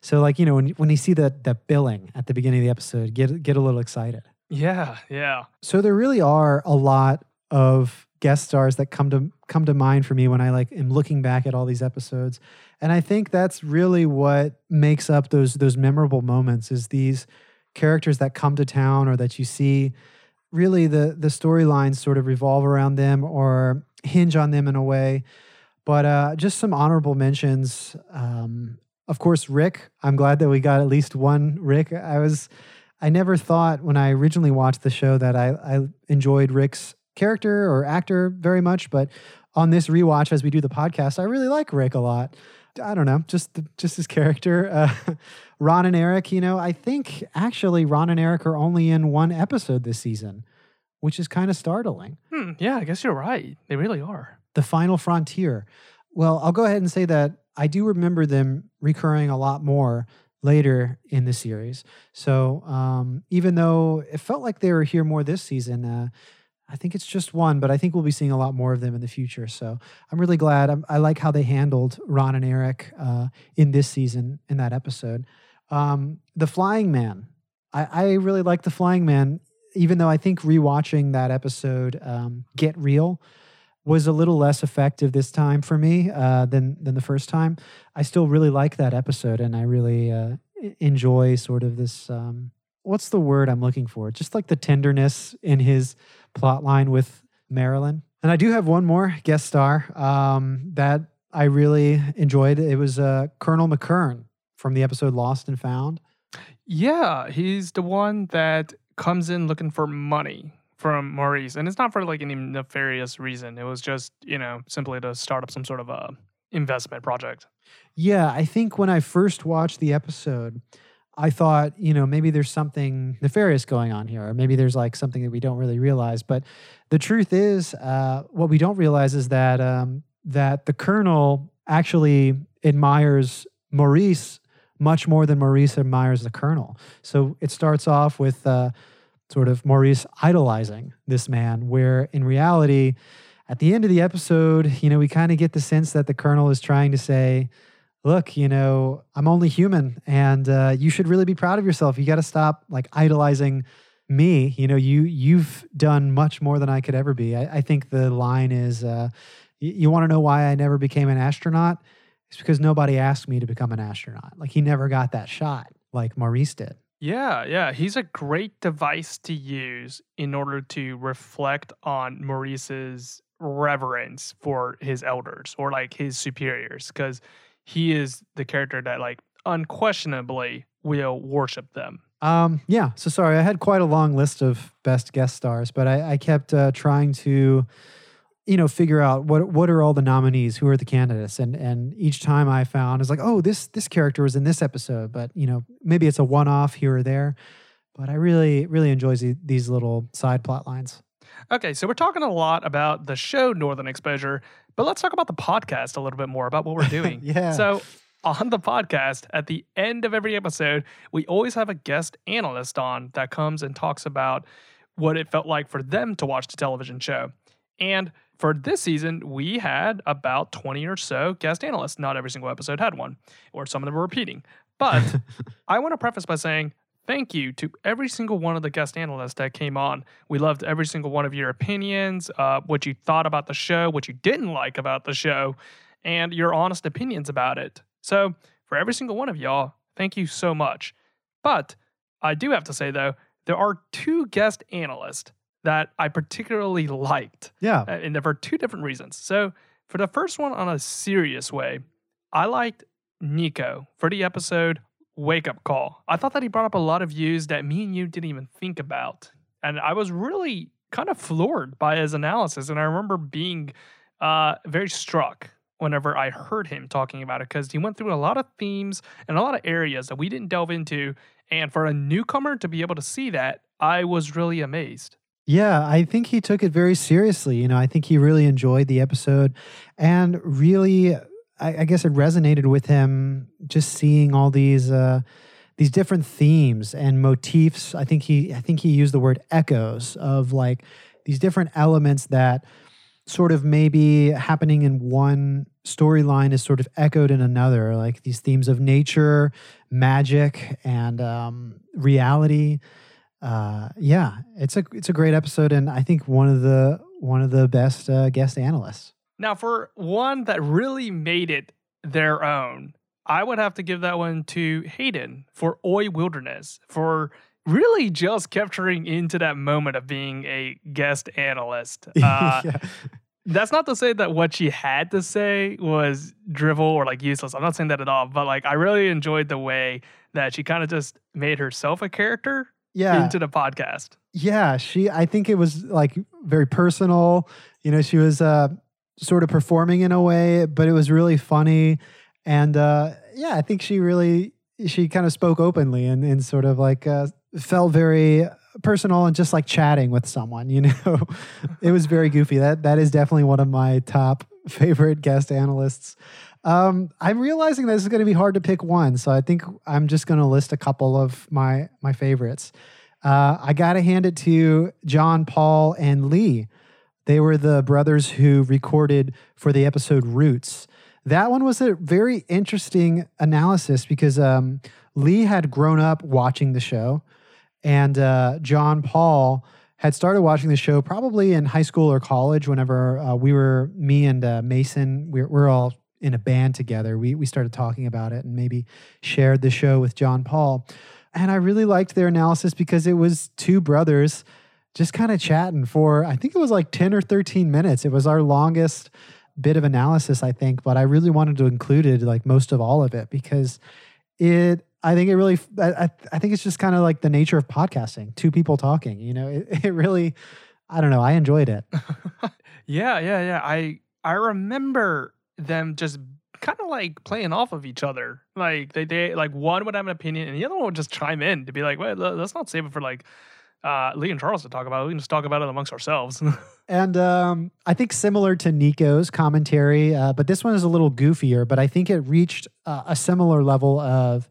[0.00, 2.64] So, like, you know, when when you see the the billing at the beginning of
[2.64, 4.22] the episode, get get a little excited.
[4.50, 5.44] Yeah, yeah.
[5.62, 10.04] So there really are a lot of guest stars that come to come to mind
[10.04, 12.40] for me when I like am looking back at all these episodes.
[12.80, 17.26] And I think that's really what makes up those those memorable moments is these
[17.74, 19.92] characters that come to town or that you see
[20.50, 24.82] really the the storylines sort of revolve around them or hinge on them in a
[24.82, 25.24] way.
[25.84, 27.96] But uh, just some honorable mentions.
[28.10, 29.88] Um, of course, Rick.
[30.02, 31.92] I'm glad that we got at least one Rick.
[31.94, 32.50] I was,
[33.00, 37.70] I never thought when I originally watched the show that I, I enjoyed Rick's character
[37.70, 39.08] or actor very much, but
[39.54, 42.36] on this rewatch as we do the podcast, I really like Rick a lot.
[42.80, 44.68] I don't know, just the, just his character.
[45.08, 45.14] Uh,
[45.60, 49.32] Ron and Eric, you know, I think actually Ron and Eric are only in one
[49.32, 50.44] episode this season,
[51.00, 52.16] which is kind of startling.
[52.32, 53.56] Hmm, yeah, I guess you're right.
[53.66, 54.38] They really are.
[54.54, 55.66] The Final Frontier.
[56.12, 60.06] Well, I'll go ahead and say that I do remember them recurring a lot more
[60.42, 61.82] later in the series.
[62.12, 66.08] So um, even though it felt like they were here more this season, uh,
[66.68, 68.80] I think it's just one, but I think we'll be seeing a lot more of
[68.80, 69.46] them in the future.
[69.46, 69.78] So
[70.12, 70.68] I'm really glad.
[70.68, 74.72] I'm, i like how they handled Ron and Eric uh, in this season in that
[74.72, 75.26] episode.
[75.70, 77.26] Um, the Flying Man.
[77.72, 79.40] I, I really like the Flying Man,
[79.74, 83.20] even though I think rewatching that episode, um, Get Real,
[83.84, 87.56] was a little less effective this time for me uh, than than the first time.
[87.96, 90.36] I still really like that episode, and I really uh,
[90.80, 92.10] enjoy sort of this.
[92.10, 92.50] Um,
[92.82, 94.10] what's the word I'm looking for?
[94.10, 95.96] Just like the tenderness in his
[96.34, 98.02] plot line with Marilyn.
[98.22, 102.58] And I do have one more guest star um, that I really enjoyed.
[102.58, 104.24] It was uh, Colonel McKern
[104.56, 106.00] from the episode Lost and Found.
[106.66, 111.56] Yeah, he's the one that comes in looking for money from Maurice.
[111.56, 113.58] And it's not for like any nefarious reason.
[113.58, 116.10] It was just, you know, simply to start up some sort of a
[116.50, 117.46] investment project.
[117.94, 120.60] Yeah, I think when I first watched the episode,
[121.20, 124.94] I thought, you know, maybe there's something nefarious going on here, or maybe there's like
[124.94, 126.22] something that we don't really realize.
[126.22, 126.44] But
[126.90, 132.36] the truth is, uh, what we don't realize is that um, that the colonel actually
[132.62, 134.38] admires Maurice
[134.78, 136.76] much more than Maurice admires the colonel.
[137.02, 138.70] So it starts off with uh,
[139.28, 142.94] sort of Maurice idolizing this man, where in reality,
[143.48, 146.06] at the end of the episode, you know, we kind of get the sense that
[146.06, 147.50] the colonel is trying to say,
[148.08, 151.98] look, you know, I'm only human and uh, you should really be proud of yourself.
[151.98, 153.64] You got to stop like idolizing
[154.08, 154.54] me.
[154.56, 157.36] You know, you, you've done much more than I could ever be.
[157.36, 159.10] I, I think the line is, uh,
[159.60, 161.82] you want to know why I never became an astronaut?
[162.30, 164.32] It's because nobody asked me to become an astronaut.
[164.38, 166.76] Like he never got that shot like Maurice did.
[167.00, 167.72] Yeah, yeah.
[167.72, 175.02] He's a great device to use in order to reflect on Maurice's reverence for his
[175.02, 177.20] elders or like his superiors because
[177.68, 182.00] he is the character that like unquestionably will worship them.
[182.22, 182.92] Um, yeah.
[182.96, 186.16] So sorry, I had quite a long list of best guest stars, but I, I
[186.16, 187.66] kept uh, trying to,
[188.46, 191.54] you know, figure out what what are all the nominees, who are the candidates, and
[191.54, 195.12] and each time I found is like, oh, this this character was in this episode,
[195.12, 197.34] but you know, maybe it's a one off here or there.
[197.94, 201.02] But I really really enjoy these little side plot lines.
[201.50, 204.42] Okay, so we're talking a lot about the show Northern Exposure,
[204.76, 207.20] but let's talk about the podcast a little bit more about what we're doing.
[207.22, 207.52] Yeah.
[207.52, 207.80] So,
[208.24, 212.78] on the podcast, at the end of every episode, we always have a guest analyst
[212.78, 214.44] on that comes and talks about
[214.96, 217.30] what it felt like for them to watch the television show.
[217.78, 221.98] And for this season, we had about 20 or so guest analysts.
[221.98, 223.16] Not every single episode had one,
[223.52, 224.44] or some of them were repeating.
[224.78, 225.02] But
[225.68, 226.74] I want to preface by saying
[227.08, 230.04] thank you to every single one of the guest analysts that came on.
[230.28, 233.88] We loved every single one of your opinions, uh, what you thought about the show,
[233.90, 235.56] what you didn't like about the show,
[236.04, 237.82] and your honest opinions about it.
[238.02, 238.34] So,
[238.66, 240.94] for every single one of y'all, thank you so much.
[241.42, 241.74] But
[242.20, 243.14] I do have to say, though,
[243.46, 245.32] there are two guest analysts
[245.64, 247.80] that I particularly liked, Yeah.
[247.88, 249.16] uh, and for two different reasons.
[249.16, 249.52] So,
[249.88, 251.78] for the first one, on a serious way,
[252.34, 252.84] I liked
[253.22, 254.80] Nico for the episode
[255.18, 256.04] Wake Up Call.
[256.06, 258.30] I thought that he brought up a lot of views that me and you didn't
[258.30, 259.32] even think about.
[259.62, 262.68] And I was really kind of floored by his analysis.
[262.68, 263.72] And I remember being
[264.20, 268.16] uh, very struck whenever I heard him talking about it because he went through a
[268.16, 271.14] lot of themes and a lot of areas that we didn't delve into.
[271.50, 275.16] And for a newcomer to be able to see that, I was really amazed.
[275.46, 277.56] Yeah, I think he took it very seriously.
[277.56, 279.54] You know, I think he really enjoyed the episode
[279.96, 281.16] and really,
[281.60, 285.20] I, I guess it resonated with him just seeing all these uh,
[285.76, 287.94] these different themes and motifs.
[287.94, 290.84] I think he I think he used the word echoes of like
[291.24, 292.64] these different elements that
[293.26, 298.40] sort of maybe happening in one storyline is sort of echoed in another, like these
[298.40, 299.52] themes of nature,
[299.90, 302.78] magic, and um, reality
[303.40, 307.40] uh yeah it's a it's a great episode and i think one of the one
[307.40, 311.72] of the best uh, guest analysts Now, for one that really made it
[312.02, 312.94] their own,
[313.26, 317.30] I would have to give that one to Hayden for Oy Wilderness for
[317.66, 322.08] really just capturing into that moment of being a guest analyst.
[322.22, 322.76] Uh, yeah.
[323.46, 327.54] That's not to say that what she had to say was drivel or like useless.
[327.54, 330.02] I'm not saying that at all, but like I really enjoyed the way
[330.34, 334.10] that she kind of just made herself a character yeah into the podcast.
[334.32, 337.48] yeah she i think it was like very personal
[337.82, 338.68] you know she was uh
[339.18, 341.98] sort of performing in a way but it was really funny
[342.46, 344.52] and uh yeah i think she really
[344.86, 347.26] she kind of spoke openly and, and sort of like uh
[347.58, 348.46] felt very
[348.82, 351.20] personal and just like chatting with someone you know
[351.82, 356.16] it was very goofy that that is definitely one of my top favorite guest analysts
[356.64, 359.62] um, I'm realizing this is going to be hard to pick one, so I think
[359.86, 362.72] I'm just going to list a couple of my my favorites.
[363.22, 366.68] Uh, I got to hand it to John, Paul, and Lee.
[367.28, 370.86] They were the brothers who recorded for the episode Roots.
[371.26, 374.80] That one was a very interesting analysis because um,
[375.14, 377.22] Lee had grown up watching the show,
[377.84, 379.62] and uh, John Paul
[379.96, 382.66] had started watching the show probably in high school or college.
[382.66, 387.18] Whenever uh, we were, me and uh, Mason, we're, we're all in a band together.
[387.18, 388.86] We we started talking about it and maybe
[389.22, 390.86] shared the show with John Paul.
[391.34, 394.44] And I really liked their analysis because it was two brothers
[394.98, 398.04] just kind of chatting for I think it was like 10 or 13 minutes.
[398.04, 399.10] It was our longest
[399.60, 402.80] bit of analysis, I think, but I really wanted to include it like most of
[402.80, 403.78] all of it because
[404.38, 407.56] it I think it really I, I- think it's just kind of like the nature
[407.56, 409.48] of podcasting, two people talking, you know.
[409.48, 410.34] It, it really
[410.90, 411.84] I don't know, I enjoyed it.
[412.90, 413.60] Yeah, yeah, yeah.
[413.62, 416.18] I I remember them just
[416.62, 418.40] kind of like playing off of each other.
[418.56, 421.12] Like they they like one would have an opinion and the other one would just
[421.12, 423.24] chime in to be like, "Wait, let's not save it for like
[423.84, 425.02] uh Lee and Charles to talk about.
[425.02, 425.06] it.
[425.06, 426.42] We can just talk about it amongst ourselves."
[426.90, 431.10] And um, I think similar to Nico's commentary, uh, but this one is a little
[431.10, 431.68] goofier.
[431.68, 434.48] But I think it reached uh, a similar level of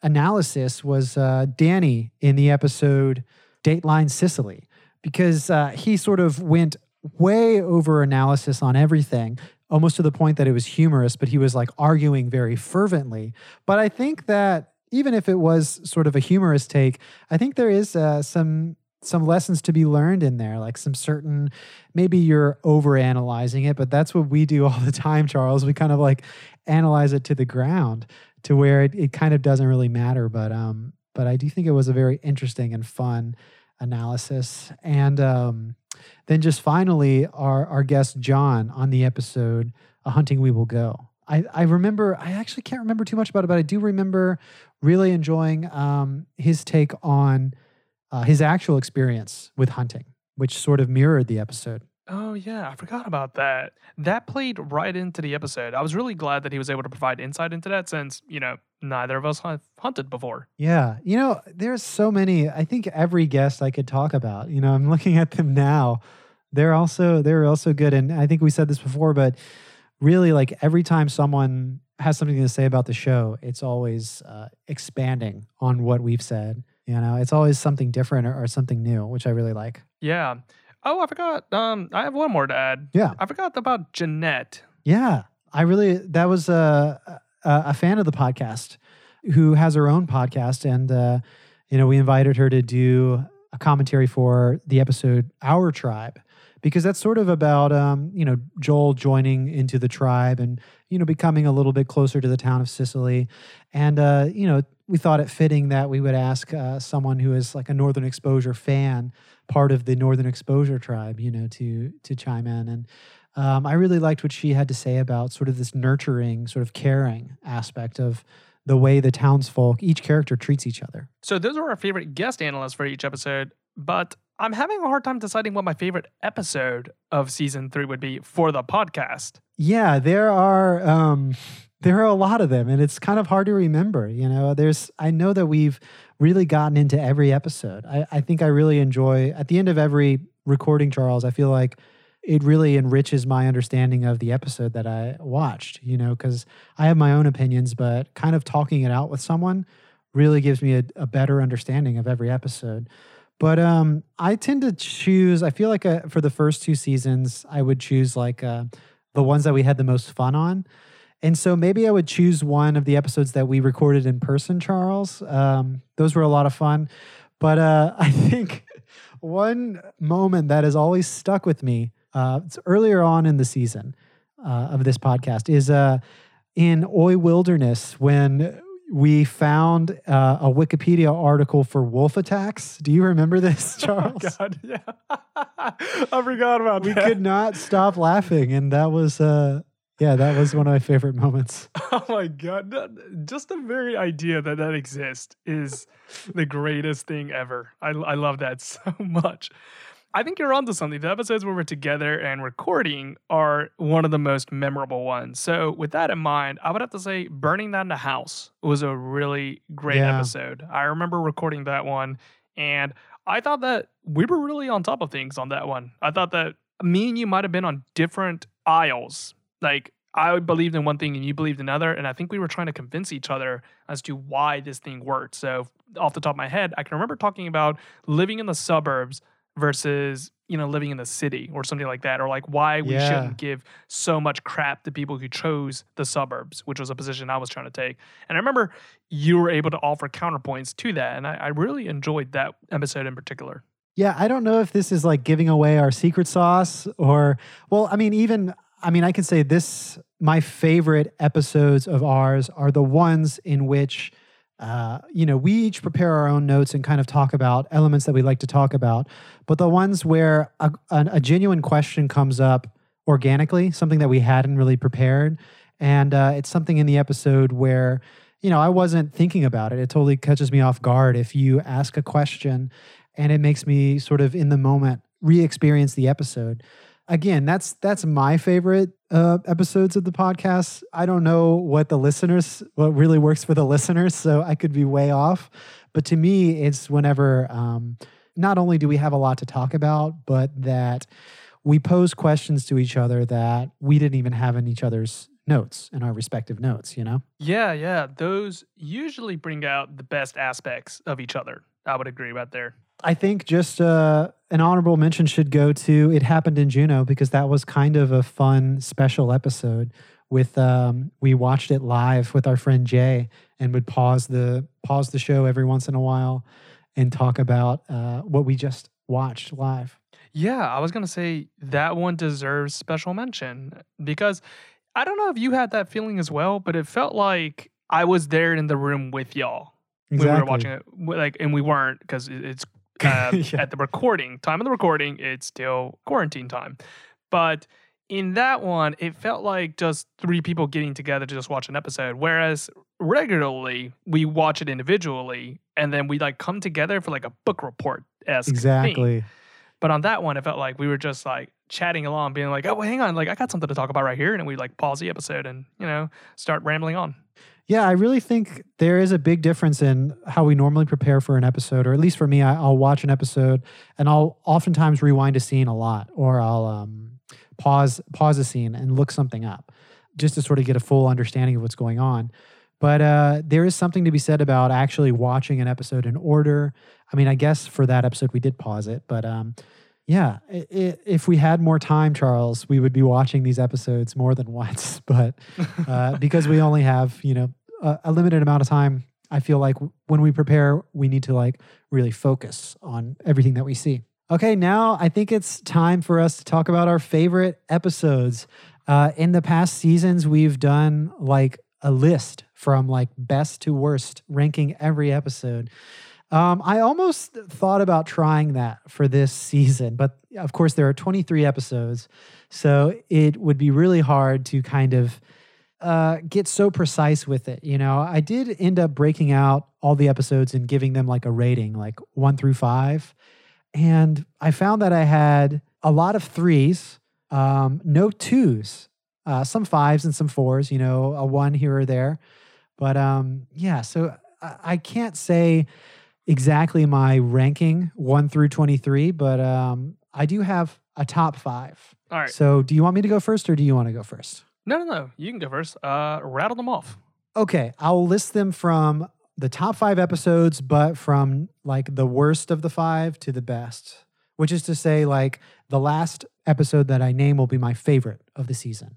[0.00, 0.84] analysis.
[0.84, 3.24] Was uh, Danny in the episode
[3.64, 4.68] Dateline Cicely
[5.02, 6.76] because uh, he sort of went
[7.18, 9.36] way over analysis on everything,
[9.68, 11.16] almost to the point that it was humorous.
[11.16, 13.34] But he was like arguing very fervently.
[13.66, 16.98] But I think that even if it was sort of a humorous take,
[17.30, 20.94] I think there is uh, some some lessons to be learned in there, like some
[20.94, 21.50] certain
[21.94, 25.64] maybe you're over analyzing it, but that's what we do all the time, Charles.
[25.64, 26.22] We kind of like
[26.66, 28.06] analyze it to the ground
[28.42, 30.28] to where it, it kind of doesn't really matter.
[30.28, 33.36] But um, but I do think it was a very interesting and fun
[33.80, 34.72] analysis.
[34.82, 35.76] And um,
[36.26, 39.72] then just finally, our our guest John on the episode
[40.04, 43.44] "A Hunting We Will Go." I I remember I actually can't remember too much about
[43.44, 44.38] it, but I do remember
[44.82, 47.54] really enjoying um, his take on
[48.10, 50.04] uh, his actual experience with hunting,
[50.36, 51.82] which sort of mirrored the episode.
[52.08, 53.72] oh yeah, I forgot about that.
[53.96, 55.74] That played right into the episode.
[55.74, 58.40] I was really glad that he was able to provide insight into that since, you
[58.40, 60.48] know, neither of us have hunted before.
[60.58, 62.48] Yeah, you know, there's so many.
[62.48, 64.50] I think every guest I could talk about.
[64.50, 66.00] You know, I'm looking at them now.
[66.52, 69.36] They're also they're also good, and I think we said this before, but
[70.00, 74.48] really, like every time someone has something to say about the show, it's always uh,
[74.68, 76.64] expanding on what we've said.
[76.86, 79.82] You know, it's always something different or, or something new, which I really like.
[80.00, 80.36] Yeah.
[80.82, 81.52] Oh, I forgot.
[81.52, 82.88] Um, I have one more to add.
[82.92, 83.12] Yeah.
[83.18, 84.62] I forgot about Jeanette.
[84.84, 88.78] Yeah, I really that was a a, a fan of the podcast
[89.34, 91.18] who has her own podcast, and uh,
[91.68, 96.18] you know we invited her to do a commentary for the episode Our Tribe
[96.62, 100.98] because that's sort of about um, you know Joel joining into the tribe and you
[100.98, 103.28] know becoming a little bit closer to the town of Cicely,
[103.72, 107.32] and uh, you know we thought it fitting that we would ask uh, someone who
[107.32, 109.12] is like a Northern Exposure fan,
[109.48, 112.88] part of the Northern Exposure tribe, you know, to to chime in and.
[113.36, 116.64] Um, I really liked what she had to say about sort of this nurturing, sort
[116.64, 118.24] of caring aspect of
[118.66, 121.08] the way the townsfolk, each character treats each other.
[121.22, 125.04] So those are our favorite guest analysts for each episode, but I'm having a hard
[125.04, 129.32] time deciding what my favorite episode of season three would be for the podcast.
[129.58, 131.34] Yeah, there are um,
[131.82, 134.08] there are a lot of them, and it's kind of hard to remember.
[134.08, 135.78] You know, there's I know that we've
[136.18, 137.84] really gotten into every episode.
[137.84, 141.22] I, I think I really enjoy at the end of every recording, Charles.
[141.22, 141.78] I feel like
[142.22, 146.46] it really enriches my understanding of the episode that I watched, you know, because
[146.78, 149.66] I have my own opinions, but kind of talking it out with someone
[150.14, 152.88] really gives me a, a better understanding of every episode.
[153.40, 157.44] But um, I tend to choose, I feel like uh for the first two seasons,
[157.50, 158.64] I would choose like uh,
[159.14, 160.66] the ones that we had the most fun on.
[161.22, 164.60] And so maybe I would choose one of the episodes that we recorded in person,
[164.60, 165.22] Charles.
[165.22, 166.88] Um, those were a lot of fun.
[167.40, 168.64] But uh, I think
[169.20, 173.94] one moment that has always stuck with me uh, it's earlier on in the season
[174.44, 175.98] uh, of this podcast is uh,
[176.56, 178.60] in Oy Wilderness when
[178.90, 182.78] we found uh, a Wikipedia article for wolf attacks.
[182.78, 184.22] Do you remember this, Charles?
[184.24, 184.78] Oh God, yeah,
[186.12, 187.04] I forgot about we that.
[187.04, 189.60] could not stop laughing, and that was uh,
[190.00, 191.68] yeah, that was one of my favorite moments.
[191.92, 192.72] Oh my god!
[193.24, 195.88] Just the very idea that that exists is
[196.32, 197.70] the greatest thing ever.
[197.82, 199.50] I I love that so much.
[200.12, 201.00] I think you're onto something.
[201.00, 205.38] The episodes where we're together and recording are one of the most memorable ones.
[205.38, 208.82] So, with that in mind, I would have to say Burning Down the House was
[208.82, 210.16] a really great Yeah.
[210.16, 210.66] episode.
[210.70, 212.18] I remember recording that one,
[212.56, 212.92] and
[213.26, 215.92] I thought that we were really on top of things on that one.
[216.02, 219.34] I thought that me and you might have been on different aisles.
[219.62, 221.92] Like, I believed in one thing and you believed another.
[221.92, 225.04] And I think we were trying to convince each other as to why this thing
[225.04, 225.36] worked.
[225.36, 228.54] So, off the top of my head, I can remember talking about living in the
[228.54, 229.20] suburbs
[229.58, 232.94] versus you know living in the city or something like that or like why we
[232.94, 233.08] Yeah.
[233.08, 237.30] shouldn't give so much crap to people who chose the suburbs which was a position
[237.30, 237.96] i was trying to take
[238.28, 238.72] and i remember
[239.10, 243.06] you were able to offer counterpoints to that and i, I really enjoyed that episode
[243.06, 243.62] in particular
[243.96, 247.36] Yeah, I don't know if this is like giving away our secret sauce or,
[247.70, 252.48] well, I mean, even, I mean, I can say this my favorite episodes of ours
[252.56, 254.12] are the ones in which,
[254.60, 258.06] uh, you know, we each prepare our own notes and kind of talk about elements
[258.06, 259.08] that we like to talk about,
[259.46, 262.66] but the ones where a, a, genuine question comes up
[263.08, 265.38] organically, something that we hadn't really prepared.
[265.80, 268.02] And uh, it's something in the episode where,
[268.42, 269.78] you know, I wasn't thinking about it.
[269.78, 272.70] It totally catches me off guard if you ask a question
[273.16, 276.62] and it makes me sort of in the moment re-experience the episode
[277.08, 280.82] again that's that's my favorite uh, episodes of the podcast.
[280.92, 284.72] I don't know what the listeners what really works for the listeners so i could
[284.72, 285.50] be way off.
[285.92, 287.96] But to me it's whenever um,
[288.36, 291.06] not only do we have a lot to talk about but that
[291.64, 295.90] we pose questions to each other that we didn't even have in each other's notes
[295.92, 297.22] in our respective notes you know?
[297.38, 298.06] Yeah yeah.
[298.16, 302.76] Those usually bring out the best aspects of each other i would agree about there
[303.02, 307.30] I think just uh, an honorable mention should go to It Happened in Juneau because
[307.30, 309.92] that was kind of a fun special episode.
[310.28, 313.28] With um, we watched it live with our friend Jay
[313.58, 316.44] and would pause the pause the show every once in a while
[316.94, 319.98] and talk about uh, what we just watched live.
[320.32, 323.72] Yeah, I was going to say that one deserves special mention
[324.02, 324.40] because
[324.94, 328.04] I don't know if you had that feeling as well, but it felt like I
[328.04, 329.72] was there in the room with y'all
[330.08, 330.82] when we were watching it.
[330.96, 332.64] Like, and we weren't because it's
[333.04, 333.60] uh, Yeah.
[333.62, 336.76] at the recording time of the recording, it's still quarantine time.
[337.30, 337.66] But
[338.08, 341.76] in that one, it felt like just three people getting together to just watch an
[341.76, 342.16] episode.
[342.16, 347.32] Whereas regularly, we watch it individually and then we like come together for like a
[347.44, 349.24] book report esque Exactly.
[349.80, 352.66] but on that one, it felt like we were just like chatting along, being like,
[352.66, 354.56] "Oh, well, hang on, like I got something to talk about right here," and we
[354.56, 357.14] like pause the episode and you know start rambling on.
[357.70, 361.36] Yeah, I really think there is a big difference in how we normally prepare for
[361.36, 363.62] an episode, or at least for me, I, I'll watch an episode
[363.96, 367.20] and I'll oftentimes rewind a scene a lot, or I'll um,
[367.58, 369.70] pause pause a scene and look something up
[370.16, 372.32] just to sort of get a full understanding of what's going on.
[372.80, 376.74] But uh, there is something to be said about actually watching an episode in order.
[377.12, 379.54] I mean, I guess for that episode we did pause it, but um,
[380.10, 384.16] yeah, i i if we had more time, Charles, we would be watching these episodes
[384.16, 385.00] more than once.
[385.06, 385.36] But
[385.86, 389.58] uh, because we only have you know a, a limited amount of time i feel
[389.58, 389.76] like
[390.06, 391.60] when we prepare we need to like
[391.90, 396.36] really focus on everything that we see Okay, now I think it's time for us
[396.36, 398.46] to talk about our favorite episodes.
[398.86, 404.22] Uh, in the past seasons, we've done like a list from like best to worst,
[404.28, 405.68] ranking every episode.
[406.30, 410.94] Um, I almost thought about trying that for this season, but of course, there are
[410.94, 412.08] 23 episodes.
[412.50, 415.20] So it would be really hard to kind of
[415.80, 417.64] uh, get so precise with it.
[417.64, 421.24] You know, I did end up breaking out all the episodes and giving them like
[421.24, 423.14] a rating, like one through five.
[423.72, 426.98] And I found that I had a lot of threes,
[427.30, 428.88] um, no twos,
[429.26, 432.18] uh, some fives and some fours, you know, a one here or there.
[432.76, 435.66] But um, yeah, so I, I can't say
[436.26, 441.78] exactly my ranking one through 23, but um, I do have a top five.
[442.10, 442.30] All right.
[442.30, 444.44] So do you want me to go first or do you want to go first?
[444.66, 445.10] No, no, no.
[445.16, 445.76] You can go first.
[445.82, 446.98] Uh, rattle them off.
[447.36, 452.62] Okay, I'll list them from the top five episodes, but from like the worst of
[452.62, 454.04] the five to the best,
[454.36, 458.20] which is to say, like the last episode that I name will be my favorite
[458.36, 458.96] of the season.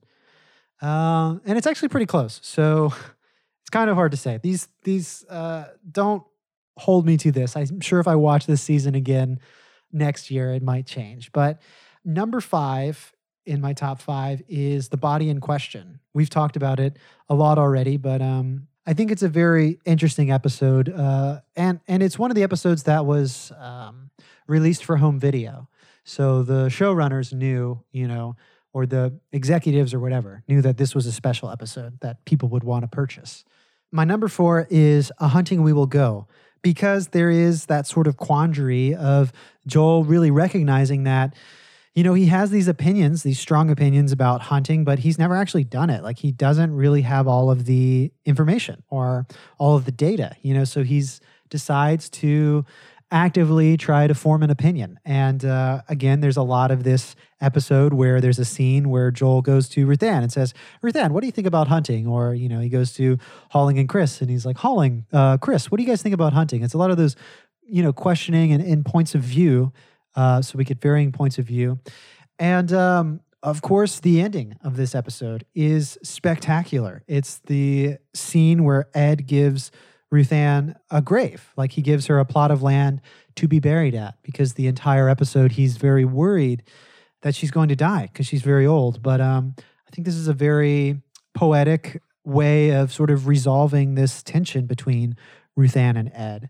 [0.82, 2.39] Uh, and it's actually pretty close.
[2.43, 2.88] So
[3.61, 4.39] it's kind of hard to say.
[4.41, 6.24] These these uh, don't
[6.78, 7.55] hold me to this.
[7.55, 9.39] I'm sure if I watch this season again
[9.91, 11.32] next year, it might change.
[11.32, 11.61] But
[12.03, 13.14] number five
[13.46, 16.00] in my top five is the body in question.
[16.14, 16.98] We've talked about it
[17.30, 22.04] a lot already, but um, I think it's a very interesting episode, uh, and and
[22.04, 24.10] it's one of the episodes that was um,
[24.48, 25.70] released for home video.
[26.04, 28.36] So the showrunners knew, you know,
[28.74, 32.64] or the executives or whatever knew that this was a special episode that people would
[32.64, 33.46] want to purchase.
[33.91, 36.28] My number four is A Hunting We Will Go,
[36.62, 39.32] because there is that sort of quandary of
[39.68, 41.36] Joel really recognizing that,
[41.96, 45.64] you know, he has these opinions, these strong opinions about hunting, but he's never actually
[45.64, 46.04] done it.
[46.04, 49.28] Like he doesn't really have all of the information or
[49.60, 52.66] all of the data, you know, so he's decides to
[53.12, 55.00] actively try to form an opinion.
[55.06, 59.44] And uh, again, there's a lot of this episode where there's a scene where Joel
[59.44, 62.08] goes to Ruthann and says, Ruthann, what do you think about hunting?
[62.08, 63.20] Or, you know, he goes to
[63.52, 66.34] Holling and Chris and he's like, Holling, uh, Chris, what do you guys think about
[66.34, 66.64] hunting?
[66.64, 67.16] It's a lot of those,
[67.62, 69.72] you know, questioning and, and points of view.
[70.16, 71.80] Uh, so we get varying points of view.
[72.39, 77.03] And um, of course, the ending of this episode is spectacular.
[77.07, 79.72] It's the scene where Ed gives
[80.14, 81.51] Ruthann a grave.
[81.57, 83.01] Like he gives her a plot of land
[83.36, 86.64] to be buried at because the entire episode he's very worried
[87.22, 89.01] that she's going to die because she's very old.
[89.01, 91.01] But um, I think this is a very
[91.34, 95.16] poetic way of sort of resolving this tension between
[95.57, 96.49] Ruthann and Ed.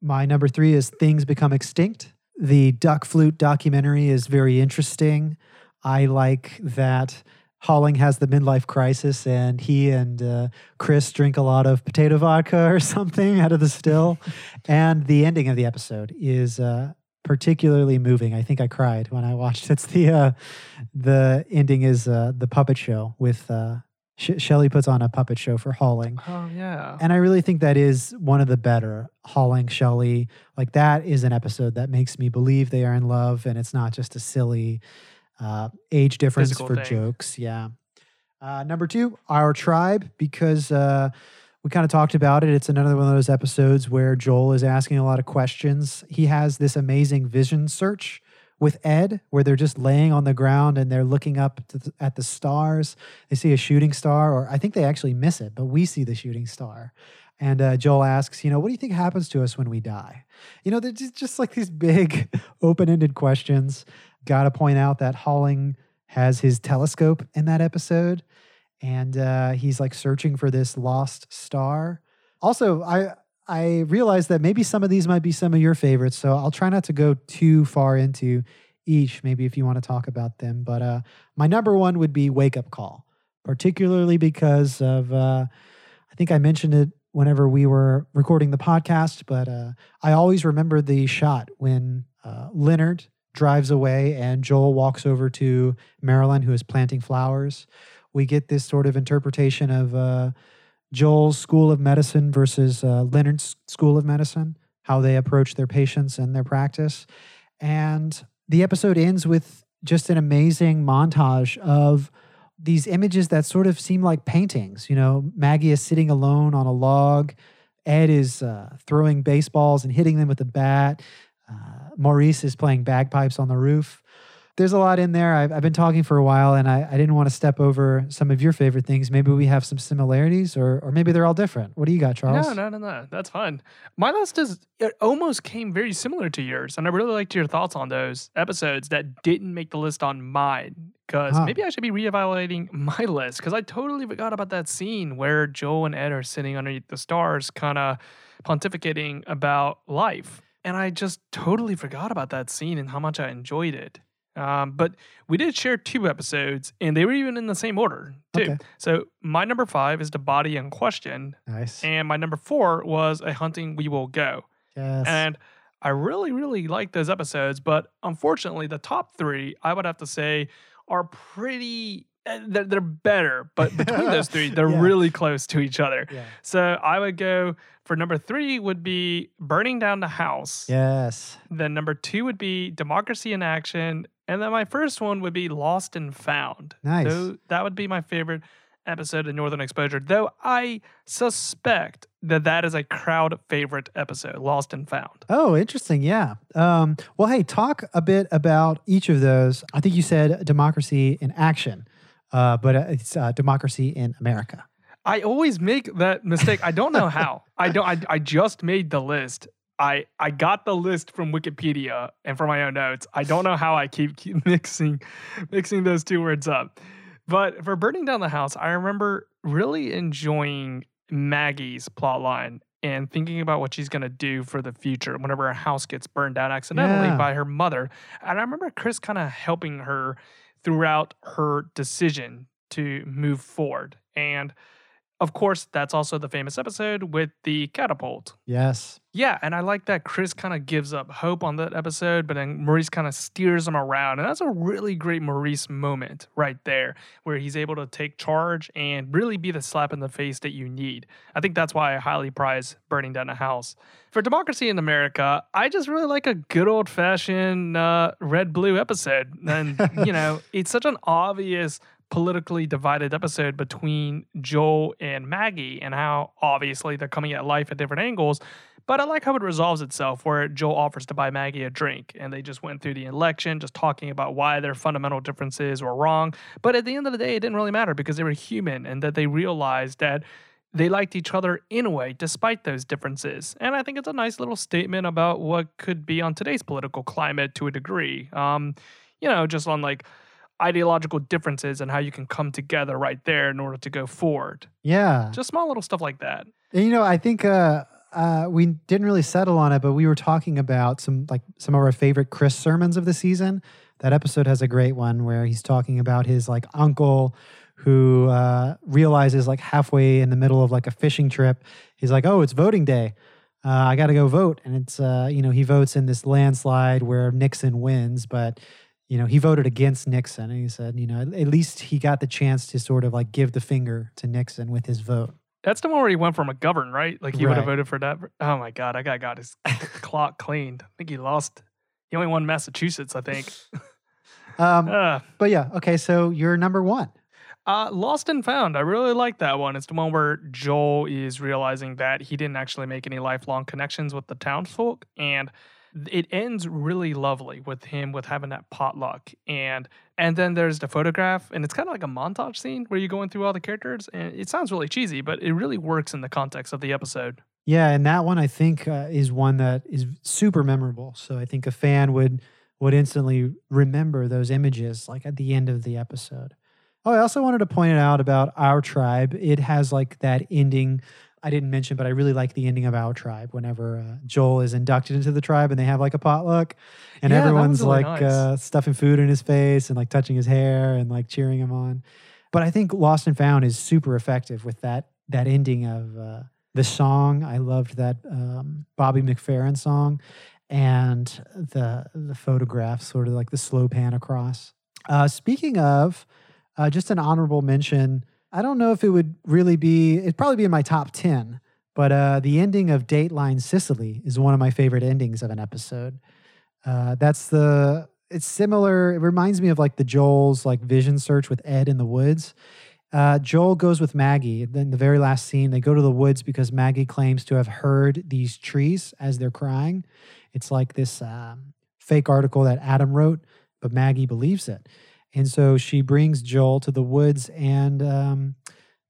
[0.00, 2.12] My number three is Things Become Extinct.
[2.38, 5.36] The duck flute documentary is very interesting.
[5.82, 7.22] I like that
[7.60, 12.16] Holling has the midlife crisis, and he and uh, Chris drink a lot of potato
[12.16, 14.18] vodka or something out of the still.
[14.66, 16.92] and the ending of the episode is uh,
[17.24, 18.32] particularly moving.
[18.32, 19.70] I think I cried when I watched.
[19.70, 20.32] It's the uh,
[20.94, 23.50] the ending is uh, the puppet show with
[24.18, 26.18] uh, Sh- Shelley puts on a puppet show for Holling.
[26.26, 26.98] Oh yeah.
[27.00, 30.28] And I really think that is one of the better Holling Shelley.
[30.56, 33.72] Like that is an episode that makes me believe they are in love, and it's
[33.74, 34.80] not just a silly
[35.40, 36.84] uh, age difference Physical for thing.
[36.84, 37.38] jokes.
[37.38, 37.68] Yeah.
[38.40, 41.10] Uh, number two, our tribe, because uh,
[41.64, 42.50] we kind of talked about it.
[42.50, 46.04] It's another one of those episodes where Joel is asking a lot of questions.
[46.08, 48.22] He has this amazing vision search
[48.60, 52.16] with Ed, where they're just laying on the ground and they're looking up the, at
[52.16, 52.96] the stars.
[53.28, 56.04] They see a shooting star, or I think they actually miss it, but we see
[56.04, 56.92] the shooting star.
[57.40, 59.80] And uh, Joel asks, you know, what do you think happens to us when we
[59.80, 60.24] die?
[60.64, 62.28] You know, they're just, just like these big,
[62.62, 63.84] open ended questions.
[64.24, 68.24] Got to point out that Holling has his telescope in that episode,
[68.82, 72.00] and uh, he's like searching for this lost star.
[72.40, 73.14] Also, I
[73.48, 76.50] I realized that maybe some of these might be some of your favorites, so I'll
[76.50, 78.42] try not to go too far into
[78.84, 79.24] each.
[79.24, 81.00] Maybe if you want to talk about them, but uh,
[81.34, 83.06] my number one would be Wake Up Call,
[83.44, 89.22] particularly because of uh, I think I mentioned it whenever we were recording the podcast,
[89.26, 89.72] but uh,
[90.02, 95.74] I always remember the shot when uh, Leonard drives away and Joel walks over to
[96.02, 97.66] Marilyn, who is planting flowers.
[98.12, 100.32] We get this sort of interpretation of uh,
[100.92, 106.18] Joel's school of medicine versus uh, Leonard's school of medicine, how they approach their patients
[106.18, 107.06] and their practice.
[107.60, 112.10] And the episode ends with just an amazing montage of
[112.58, 114.90] these images that sort of seem like paintings.
[114.90, 117.34] You know, Maggie is sitting alone on a log.
[117.86, 121.02] Ed is uh, throwing baseballs and hitting them with a bat.
[121.48, 124.02] Uh, Maurice is playing bagpipes on the roof.
[124.58, 125.34] There's a lot in there.
[125.34, 128.04] I've, I've been talking for a while, and I, I didn't want to step over
[128.08, 129.10] some of your favorite things.
[129.10, 131.76] Maybe we have some similarities, or or maybe they're all different.
[131.76, 132.46] What do you got, Charles?
[132.48, 133.06] No, no, no, no.
[133.08, 133.62] That's fine.
[133.96, 137.46] My list is it almost came very similar to yours, and I really liked your
[137.46, 140.92] thoughts on those episodes that didn't make the list on mine.
[141.06, 141.46] Because Huh.
[141.46, 145.46] maybe I should be reevaluating my list because I totally forgot about that scene where
[145.46, 147.96] Joel and Ed are sitting underneath the stars, kind of
[148.44, 153.30] pontificating about life, and I just totally forgot about that scene and how much I
[153.30, 154.00] enjoyed it.
[154.38, 154.92] Um, but
[155.28, 158.42] we did share two episodes, and they were even in the same order too.
[158.42, 158.56] Okay.
[158.78, 161.82] So my number five is the body in question, Nice.
[161.82, 164.44] and my number four was a hunting we will go.
[164.76, 165.06] yes.
[165.08, 165.36] And
[165.82, 170.06] I really, really like those episodes, but unfortunately, the top three I would have to
[170.06, 170.48] say
[170.88, 172.06] are pretty.
[172.26, 174.80] eh, They're, they're better, but between those three, they're Yeah.
[174.80, 176.06] really close to each other.
[176.10, 176.24] yeah.
[176.42, 180.66] So I would go for number three would be burning down the house.
[180.68, 181.38] Yes.
[181.50, 185.48] Then number two would be democracy in action, and then my first one would be
[185.48, 186.76] lost and found.
[186.84, 187.10] Nice.
[187.10, 188.42] So that would be my favorite
[188.86, 194.72] episode of Northern Exposure, though I suspect that that is a crowd favorite episode, Lost
[194.72, 195.24] and Found.
[195.28, 196.02] Oh, interesting.
[196.02, 196.34] Yeah.
[196.54, 199.64] Um, well, hey, talk a bit about each of those.
[199.72, 201.86] I think you said democracy in action,
[202.32, 204.64] uh, but it's uh, democracy in America.
[205.04, 206.60] I always make that mistake.
[206.62, 207.44] I don't know how.
[207.56, 207.86] I don't.
[207.86, 209.48] I, I just made the list.
[209.78, 213.06] I I got the list from Wikipedia and from my own notes.
[213.14, 215.00] I don't know how I keep, keep mixing
[215.50, 216.80] mixing those two words up.
[217.26, 223.40] But for burning down the house, I remember really enjoying Maggie's plot line and thinking
[223.40, 226.52] about what she's going to do for the future whenever her house gets burned down
[226.52, 227.16] accidentally Yeah.
[227.16, 227.90] by her mother.
[228.22, 230.16] And I remember Chris kind of helping her
[230.64, 233.96] throughout her decision to move forward.
[234.14, 234.54] And
[235.20, 238.36] of course, that's also the famous episode with the catapult.
[238.46, 239.00] Yes.
[239.18, 242.34] Yeah, and I like that Chris kind of gives up hope on that episode, but
[242.34, 244.20] then Maurice kind of steers him around.
[244.20, 246.94] And that's a really great Maurice moment right there,
[247.24, 250.52] where he's able to take charge and really be the slap in the face that
[250.52, 251.04] you need.
[251.34, 253.74] I think that's why I highly prize Burning Down a House.
[254.12, 258.78] For Democracy in America, I just really like a good old fashioned uh, red blue
[258.78, 259.36] episode.
[259.48, 265.94] And, you know, it's such an obvious politically divided episode between Joel and Maggie and
[265.94, 268.40] how obviously they're coming at life at different angles.
[268.88, 272.16] But I like how it resolves itself, where Joel offers to buy Maggie a drink,
[272.18, 275.94] and they just went through the election, just talking about why their fundamental differences were
[275.94, 276.32] wrong.
[276.62, 278.86] But at the end of the day, it didn't really matter because they were human
[278.86, 280.24] and that they realized that
[280.72, 283.54] they liked each other in a way, despite those differences.
[283.60, 287.02] And I think it's a nice little statement about what could be on today's political
[287.02, 288.30] climate to a degree.
[288.32, 288.74] Um,
[289.20, 290.04] you know, just on like
[290.62, 294.66] ideological differences and how you can come together right there in order to go forward.
[294.82, 295.30] Yeah.
[295.30, 296.46] Just small little stuff like that.
[296.72, 300.06] And you know, I think uh, uh, we didn't really settle on it, but we
[300.06, 303.62] were talking about some like some of our favorite Chris sermons of the season.
[303.98, 307.34] That episode has a great one where he's talking about his like uncle
[307.74, 311.62] who uh, realizes like halfway in the middle of like a fishing trip,
[311.96, 313.14] he's like, "Oh, it's voting day.
[313.64, 316.24] Uh, I got to go vote." And it's uh, you know he votes in this
[316.24, 318.58] landslide where Nixon wins, but
[319.08, 321.98] you know he voted against Nixon, and he said, you know, at, at least he
[321.98, 325.34] got the chance to sort of like give the finger to Nixon with his vote.
[325.68, 327.20] That's the one where he went from McGovern, right?
[327.20, 328.16] Like he would have voted for that.
[328.40, 329.54] Oh my God, that guy got his
[330.00, 330.82] clock cleaned.
[330.82, 331.62] I think he lost.
[332.10, 333.52] He only won Massachusetts, I think.
[334.58, 337.10] Um, Uh, But yeah, okay, so you're number one.
[337.66, 338.78] Uh, Lost and Found.
[338.78, 339.76] I really like that one.
[339.76, 344.14] It's the one where Joel is realizing that he didn't actually make any lifelong connections
[344.14, 345.50] with the townsfolk, and
[346.10, 349.32] it ends really lovely with him with having that potluck.
[349.46, 352.98] And and then there's the photograph, and it's kind of like a montage scene where
[352.98, 356.12] you're going through all the characters, and it sounds really cheesy, but it really works
[356.12, 357.42] in the context of the episode.
[357.64, 361.14] Yeah, and that one I think uh, is one that is super memorable.
[361.16, 362.42] So I think a fan would
[362.80, 366.54] would instantly remember those images like at the end of the episode.
[367.04, 369.34] Oh, I also wanted to point it out about Our Tribe.
[369.38, 371.00] It has like that ending
[371.48, 374.60] I didn't mention, but I really like the ending of Our Tribe whenever uh, Joel
[374.60, 376.76] is inducted into the tribe and they have like a potluck
[377.22, 378.30] and Yeah, everyone's really like nice.
[378.30, 381.72] uh, stuffing food in his face and like touching his hair and like cheering him
[381.72, 382.02] on.
[382.52, 386.42] But I think Lost and Found is super effective with that that ending of uh,
[386.74, 387.42] the song.
[387.44, 390.20] I loved that um, Bobby McFerrin song
[390.68, 394.74] and the the photograph, sort of like the slow pan across.
[395.08, 396.26] Uh, speaking of,
[396.76, 398.22] uh, just an honorable mention.
[398.52, 400.18] I don't know if it would really be.
[400.18, 401.60] It'd probably be in my top ten.
[401.94, 405.58] But uh, the ending of Dateline Cicely is one of my favorite endings of an
[405.58, 406.18] episode.
[406.84, 408.08] Uh, that's the.
[408.30, 409.14] It's similar.
[409.14, 412.54] It reminds me of like the Joel's like vision search with Ed in the woods.
[413.10, 414.66] Uh, Joel goes with Maggie.
[414.66, 417.66] Then the very last scene, they go to the woods because Maggie claims to have
[417.66, 420.04] heard these trees as they're crying.
[420.52, 423.40] It's like this um, fake article that Adam wrote
[423.80, 424.88] but Maggie believes it.
[425.34, 428.54] And so she brings Joel to the woods and um,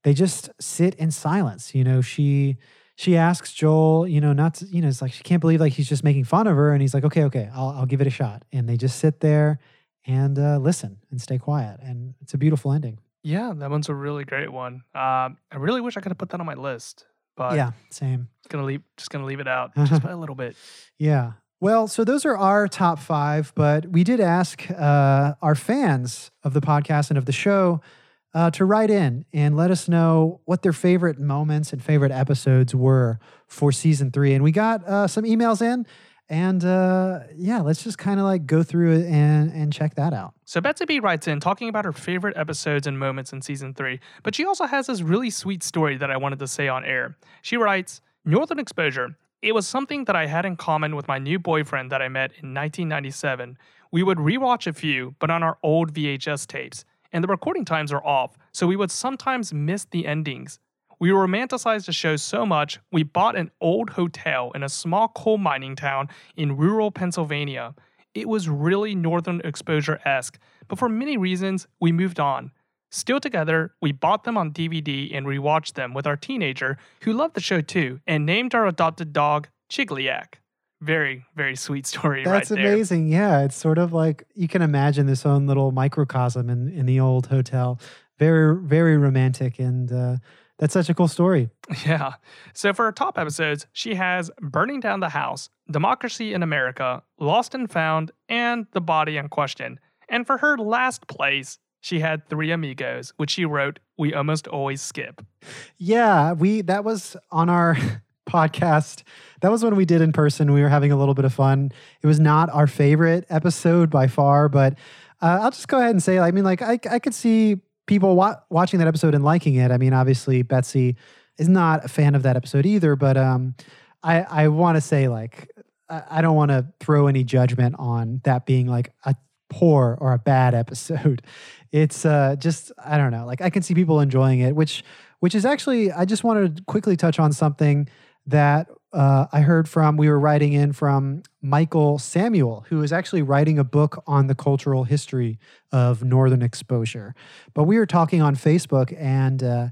[0.03, 1.73] they just sit in silence.
[1.73, 2.57] You know, she
[2.95, 5.73] she asks Joel, you know, not to, you know, it's like she can't believe like
[5.73, 8.07] he's just making fun of her, and he's like, okay, okay, I'll I'll give it
[8.07, 8.43] a shot.
[8.51, 9.59] And they just sit there
[10.05, 12.99] and uh, listen and stay quiet, and it's a beautiful ending.
[13.23, 14.83] Yeah, that one's a really great one.
[14.95, 17.05] Uh, I really wish I could have put that on my list,
[17.35, 18.29] but yeah, same.
[18.49, 20.55] Gonna leave, just gonna leave it out just by a little bit.
[20.97, 21.33] Yeah.
[21.61, 26.53] Well, so those are our top five, but we did ask uh, our fans of
[26.53, 27.81] the podcast and of the show
[28.33, 32.73] uh, to write in and let us know what their favorite moments and favorite episodes
[32.73, 34.33] were for season three.
[34.33, 35.85] And we got uh, some emails in.
[36.29, 40.13] And uh, yeah, let's just kind of like go through it and, and check that
[40.13, 40.35] out.
[40.45, 43.99] So Betsy B writes in talking about her favorite episodes and moments in season three,
[44.23, 47.17] but she also has this really sweet story that I wanted to say on air.
[47.41, 51.39] She writes, Northern Exposure it was something that I had in common with my new
[51.39, 53.57] boyfriend that I met in 1997.
[53.91, 56.83] We would rewatch a few, but on our old VHS tapes,
[57.13, 60.59] and the recording times are off, so we would sometimes miss the endings.
[60.99, 65.37] We romanticized the show so much, we bought an old hotel in a small coal
[65.37, 67.73] mining town in rural Pennsylvania.
[68.13, 70.37] It was really Northern Exposure esque,
[70.67, 72.51] but for many reasons, we moved on.
[72.91, 77.35] Still together, we bought them on DVD and rewatched them with our teenager, who loved
[77.35, 80.35] the show too, and named our adopted dog Chigliak.
[80.81, 83.07] Very, very sweet story That's right amazing.
[83.07, 86.99] Yeah, it's sort of like you can imagine this own little microcosm in, in the
[86.99, 87.79] old hotel.
[88.17, 89.59] Very, very romantic.
[89.59, 90.17] And uh,
[90.57, 91.49] that's such a cool story.
[91.85, 92.13] Yeah.
[92.53, 97.53] So for her top episodes, she has Burning Down the House, Democracy in America, Lost
[97.53, 99.79] and Found, and The Body in Question.
[100.09, 104.81] And for her last place, she had Three Amigos, which she wrote, We almost always
[104.81, 105.25] skip.
[105.77, 107.77] Yeah, we that was on our
[108.29, 109.03] podcast.
[109.41, 110.53] That was when we did in person.
[110.53, 111.71] We were having a little bit of fun.
[112.01, 114.73] It was not our favorite episode by far, but
[115.21, 117.57] uh, I'll just go ahead and say, I mean, like, I, I could see
[117.87, 119.71] people wa- watching that episode and liking it.
[119.71, 120.95] I mean, obviously, Betsy
[121.37, 123.55] is not a fan of that episode either, but um,
[124.03, 125.49] I, I want to say, like,
[125.89, 129.15] I, I don't want to throw any judgment on that being like a
[129.49, 131.21] poor or a bad episode.
[131.71, 133.25] It's uh, just I don't know.
[133.25, 134.83] Like I can see people enjoying it, which
[135.19, 137.87] which is actually I just wanted to quickly touch on something
[138.27, 139.97] that uh, I heard from.
[139.97, 144.35] We were writing in from Michael Samuel, who is actually writing a book on the
[144.35, 145.37] cultural history
[145.71, 147.13] of Northern exposure.
[147.53, 149.43] But we were talking on Facebook and.
[149.43, 149.67] Uh,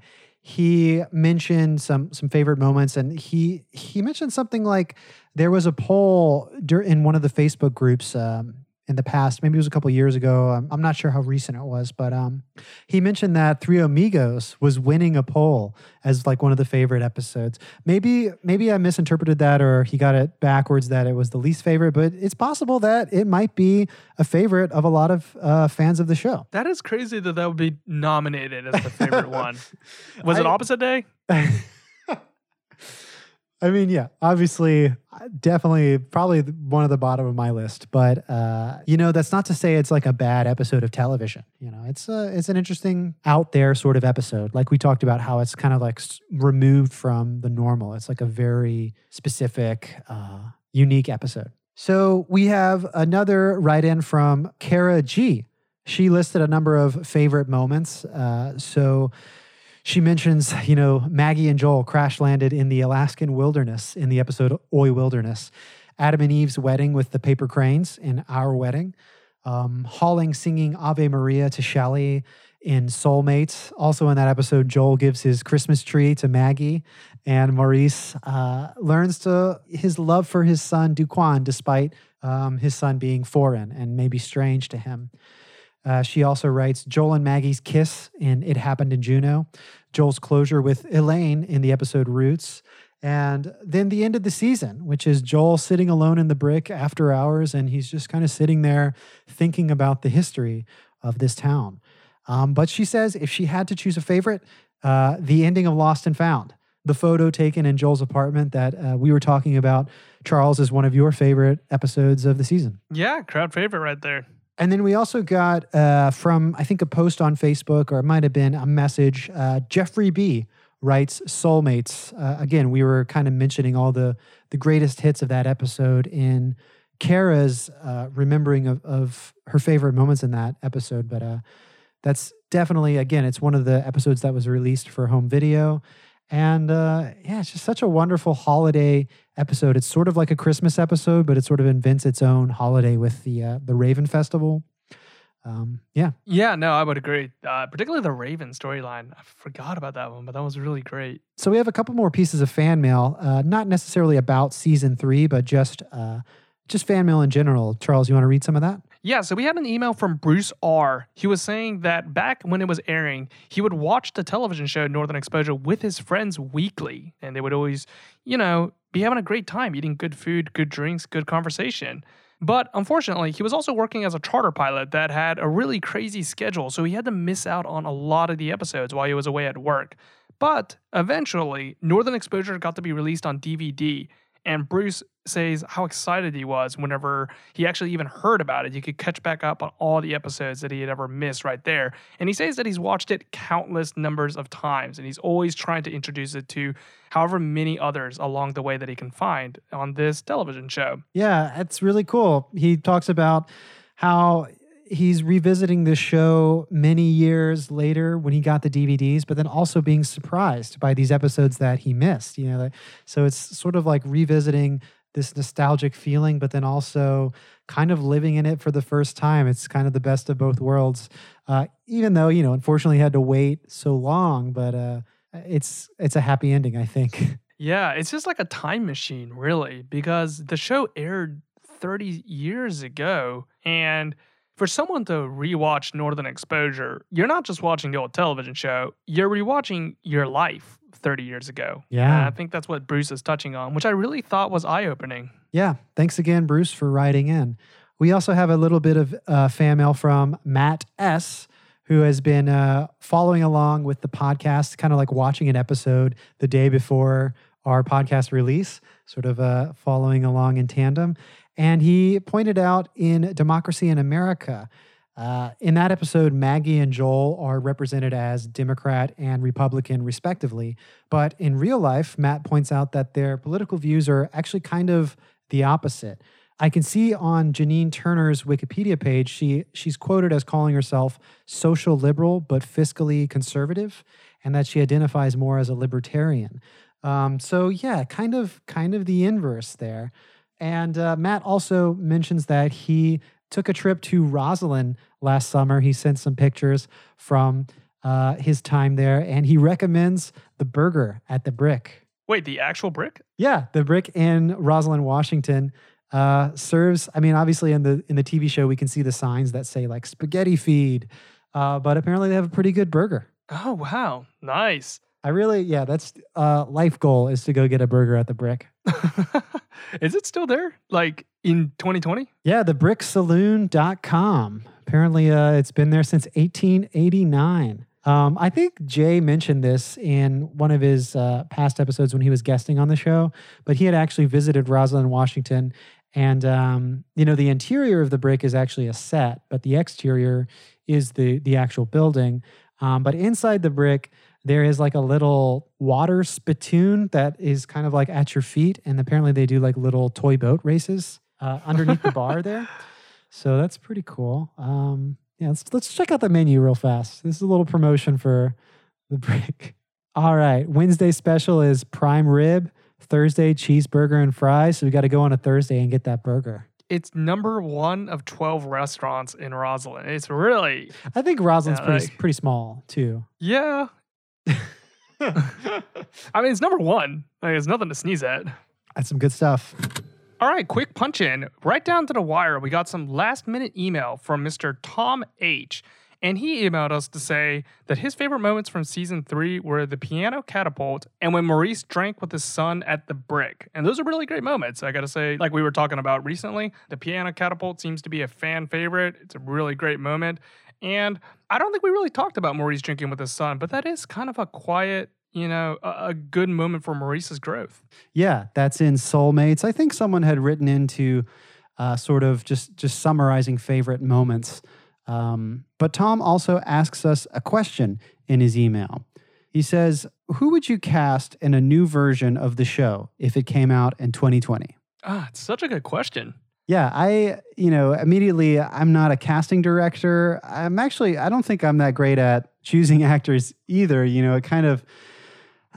[0.48, 4.96] he mentioned some some favorite moments and he he mentioned something like
[5.36, 8.54] there was a poll in one of the facebook groups um,
[8.88, 9.44] in the past.
[9.44, 10.50] Maybe it was a couple years ago.
[10.50, 12.44] I'm, I'm, not sure how recent it was, but um,
[12.88, 17.04] he mentioned that Three Amigos was winning a poll as like one of the favorite
[17.04, 17.60] episodes.
[17.86, 21.64] Maybe maybe I misinterpreted that, or he got it backwards that it was the least
[21.64, 21.92] favorite.
[21.92, 26.00] But it's possible that it might be a favorite of a lot of uh, fans
[26.00, 26.48] of the show.
[26.52, 29.58] That is crazy that that would be nominated as the favorite one.
[30.24, 31.06] Was I, it opposite day?
[33.60, 34.96] I mean, yeah, obviously,
[35.40, 37.90] definitely, probably one of the bottom of my list.
[37.90, 41.44] But uh, you know, that's not to say it's like a bad episode of television.
[41.60, 44.54] You know, it's a, it's an interesting out there sort of episode.
[44.54, 46.02] Like we talked about, how it's kind of like
[46.32, 47.96] removed from the normal.
[47.96, 51.52] It's like a very specific, uh, unique episode.
[51.74, 55.46] So we have another write-in from Kara G.
[55.86, 58.06] She listed a number of favorite moments.
[58.06, 59.12] Uh, so
[59.88, 64.20] she mentions, you know, Maggie and Joel crash landed in the Alaskan wilderness in the
[64.20, 65.50] episode Oy Wilderness.
[65.98, 68.96] Adam and Eve's wedding with the paper cranes in Our Wedding.
[69.46, 72.26] Um, Holling singing Ave Maria to Shelley
[72.60, 73.72] in Soulmates.
[73.78, 76.84] Also in that episode, Joel gives his Christmas tree to Maggie,
[77.26, 82.76] and Maurice uh, learns to his love for his son Duk Won, despite um, his
[82.76, 85.12] son being foreign and maybe strange to him.
[85.88, 89.48] Uh, she also writes Joel and Maggie's kiss in It Happened in Juneau,
[89.94, 92.62] Joel's closure with Elaine in the episode Roots,
[93.02, 96.70] and then the end of the season, which is Joel sitting alone in the brick
[96.70, 98.96] after hours, and he's just kind of sitting there
[99.30, 100.66] thinking about the history
[101.02, 101.80] of this town.
[102.28, 104.44] Um, but she says if she had to choose a favorite,
[104.84, 108.98] uh, the ending of Lost and Found, the photo taken in Joel's apartment that uh,
[108.98, 109.88] we were talking about,
[110.26, 112.82] Charles, is one of your favorite episodes of the season.
[112.92, 114.28] Yeah, crowd favorite right there.
[114.58, 118.04] And then we also got uh, from, I think, a post on Facebook, or it
[118.04, 119.30] might have been a message.
[119.34, 120.48] Uh, Jeffrey B
[120.82, 122.14] writes Soulmates.
[122.20, 124.16] Uh, again, we were kind of mentioning all the,
[124.50, 126.56] the greatest hits of that episode in
[127.00, 131.08] Kara's uh, remembering of, of her favorite moments in that episode.
[131.08, 131.38] But uh,
[132.02, 135.82] that's definitely, again, it's one of the episodes that was released for home video.
[136.30, 139.08] And uh, yeah, it's just such a wonderful holiday
[139.38, 139.78] episode.
[139.78, 142.98] It's sort of like a Christmas episode, but it sort of invents its own holiday
[142.98, 144.64] with the uh, the Raven Festival.
[145.46, 146.12] Um, yeah.
[146.26, 147.32] Yeah, no, I would agree.
[147.48, 149.14] Uh, particularly the Raven storyline.
[149.18, 151.22] I forgot about that one, but that was really great.
[151.38, 154.98] So we have a couple more pieces of fan mail, uh, not necessarily about season
[154.98, 156.20] three, but just uh,
[156.68, 157.76] just fan mail in general.
[157.76, 158.82] Charles, you want to read some of that?
[159.08, 161.08] Yeah, so we had an email from Bruce R.
[161.16, 164.86] He was saying that back when it was airing, he would watch the television show
[164.86, 167.88] Northern Exposure with his friends weekly, and they would always,
[168.26, 172.04] you know, be having a great time eating good food, good drinks, good conversation.
[172.42, 176.22] But unfortunately, he was also working as a charter pilot that had a really crazy
[176.22, 179.14] schedule, so he had to miss out on a lot of the episodes while he
[179.14, 179.96] was away at work.
[180.38, 184.10] But eventually, Northern Exposure got to be released on DVD,
[184.48, 188.74] and Bruce says how excited he was whenever he actually even heard about it.
[188.74, 191.62] You could catch back up on all the episodes that he had ever missed right
[191.66, 191.94] there.
[192.20, 195.84] And he says that he's watched it countless numbers of times and he's always trying
[195.84, 196.74] to introduce it to
[197.10, 201.04] however many others along the way that he can find on this television show.
[201.14, 202.48] Yeah, it's really cool.
[202.56, 203.50] He talks about
[203.96, 204.48] how
[204.90, 209.82] he's revisiting this show many years later when he got the DVDs, but then also
[209.82, 212.38] being surprised by these episodes that he missed.
[212.38, 212.70] You know,
[213.06, 214.82] so it's sort of like revisiting
[215.14, 217.34] this nostalgic feeling, but then also
[217.68, 219.48] kind of living in it for the first time.
[219.48, 221.10] It's kind of the best of both worlds.
[221.48, 225.02] Uh, even though you know, unfortunately, had to wait so long, but uh,
[225.34, 227.38] it's it's a happy ending, I think.
[227.60, 231.42] Yeah, it's just like a time machine, really, because the show aired
[231.80, 234.16] 30 years ago and
[234.58, 239.30] for someone to rewatch Northern Exposure, you're not just watching the old television show, you're
[239.30, 241.84] rewatching your life 30 years ago.
[241.90, 242.06] Yeah.
[242.06, 244.86] And I think that's what Bruce is touching on, which I really thought was eye
[244.86, 245.30] opening.
[245.52, 245.76] Yeah.
[245.96, 247.58] Thanks again, Bruce, for writing in.
[248.00, 251.48] We also have a little bit of uh, fan mail from Matt S.,
[251.84, 256.16] who has been uh, following along with the podcast, kind of like watching an episode
[256.40, 257.34] the day before
[257.64, 261.16] our podcast release, sort of uh, following along in tandem.
[261.58, 264.70] And he pointed out in Democracy in America,
[265.18, 270.78] uh, in that episode, Maggie and Joel are represented as Democrat and Republican, respectively.
[271.10, 275.18] But in real life, Matt points out that their political views are actually kind of
[275.50, 276.22] the opposite.
[276.60, 281.98] I can see on Janine Turner's Wikipedia page, she she's quoted as calling herself social
[281.98, 284.04] liberal but fiscally conservative,
[284.44, 286.62] and that she identifies more as a libertarian.
[287.04, 290.12] Um, so yeah, kind of kind of the inverse there.
[290.60, 295.80] And uh, Matt also mentions that he took a trip to Roslyn last summer.
[295.80, 297.68] He sent some pictures from
[298.04, 302.08] uh, his time there, and he recommends the burger at the Brick.
[302.28, 303.22] Wait, the actual brick?
[303.38, 305.72] Yeah, the Brick in Roslyn, Washington.
[306.12, 307.10] Uh, serves.
[307.14, 309.66] I mean, obviously in the in the TV show, we can see the signs that
[309.66, 311.08] say like spaghetti feed,
[311.54, 313.28] uh, but apparently they have a pretty good burger.
[313.50, 315.02] Oh wow, nice.
[315.24, 318.34] I really, yeah, that's uh, life goal is to go get a burger at the
[318.34, 318.68] Brick.
[320.02, 320.80] is it still there?
[320.90, 322.30] Like in 2020?
[322.44, 324.64] Yeah, the bricksaloon.com.
[324.88, 327.86] Apparently, uh, it's been there since 1889.
[328.06, 332.30] Um, I think Jay mentioned this in one of his uh, past episodes when he
[332.30, 333.34] was guesting on the show,
[333.66, 335.74] but he had actually visited Roslyn, Washington.
[336.16, 339.76] And, um, you know, the interior of the brick is actually a set, but the
[339.76, 340.48] exterior
[340.88, 342.44] is the, the actual building.
[342.80, 344.10] Um, but inside the brick,
[344.48, 348.80] there is like a little water spittoon that is kind of like at your feet.
[348.86, 352.68] And apparently they do like little toy boat races uh, underneath the bar there.
[353.30, 354.54] So that's pretty cool.
[354.58, 357.24] Um, yeah, let's, let's check out the menu real fast.
[357.24, 358.56] This is a little promotion for
[359.10, 359.76] the brick.
[360.16, 360.68] All right.
[360.68, 362.72] Wednesday special is prime rib,
[363.02, 364.78] Thursday cheeseburger and fries.
[364.78, 366.68] So we got to go on a Thursday and get that burger.
[366.90, 370.08] It's number one of 12 restaurants in Roslyn.
[370.08, 370.90] It's really.
[371.14, 373.26] I think Roslyn's Yeah, pretty, like- pretty small too.
[373.42, 373.88] Yeah.
[375.20, 377.24] I mean, it's number one.
[377.42, 378.44] Like, it's nothing to sneeze at.
[378.96, 379.76] That's some good stuff.
[380.40, 381.50] All right, quick punch in.
[381.64, 384.78] Right down to the wire, we got some last minute email from Mr.
[384.82, 385.84] Tom H.
[386.22, 389.98] And he emailed us to say that his favorite moments from season three were the
[389.98, 393.70] piano catapult and when Maurice drank with his son at the brick.
[393.76, 394.82] And those are really great moments.
[394.82, 398.22] I gotta say, like we were talking about recently, the piano catapult seems to be
[398.24, 399.16] a fan favorite.
[399.22, 400.40] It's a really great moment.
[400.82, 401.20] And
[401.50, 404.06] I don't think we really talked about Maurice drinking with his son, but that is
[404.06, 407.84] kind of a quiet, you know, a, a good moment for Maurice's growth.
[408.14, 409.64] Yeah, that's in Soulmates.
[409.64, 411.24] I think someone had written into
[411.78, 414.62] uh, sort of just just summarizing favorite moments.
[415.06, 419.06] Um, but Tom also asks us a question in his email.
[419.50, 420.06] He says,
[420.36, 423.94] "Who would you cast in a new version of the show if it came out
[424.00, 426.34] in 2020?" Ah, it's such a good question.
[426.68, 430.42] Yeah, I, you know, immediately I'm not a casting director.
[430.44, 434.04] I'm actually, I don't think I'm that great at choosing actors either.
[434.04, 434.84] You know, it kind of,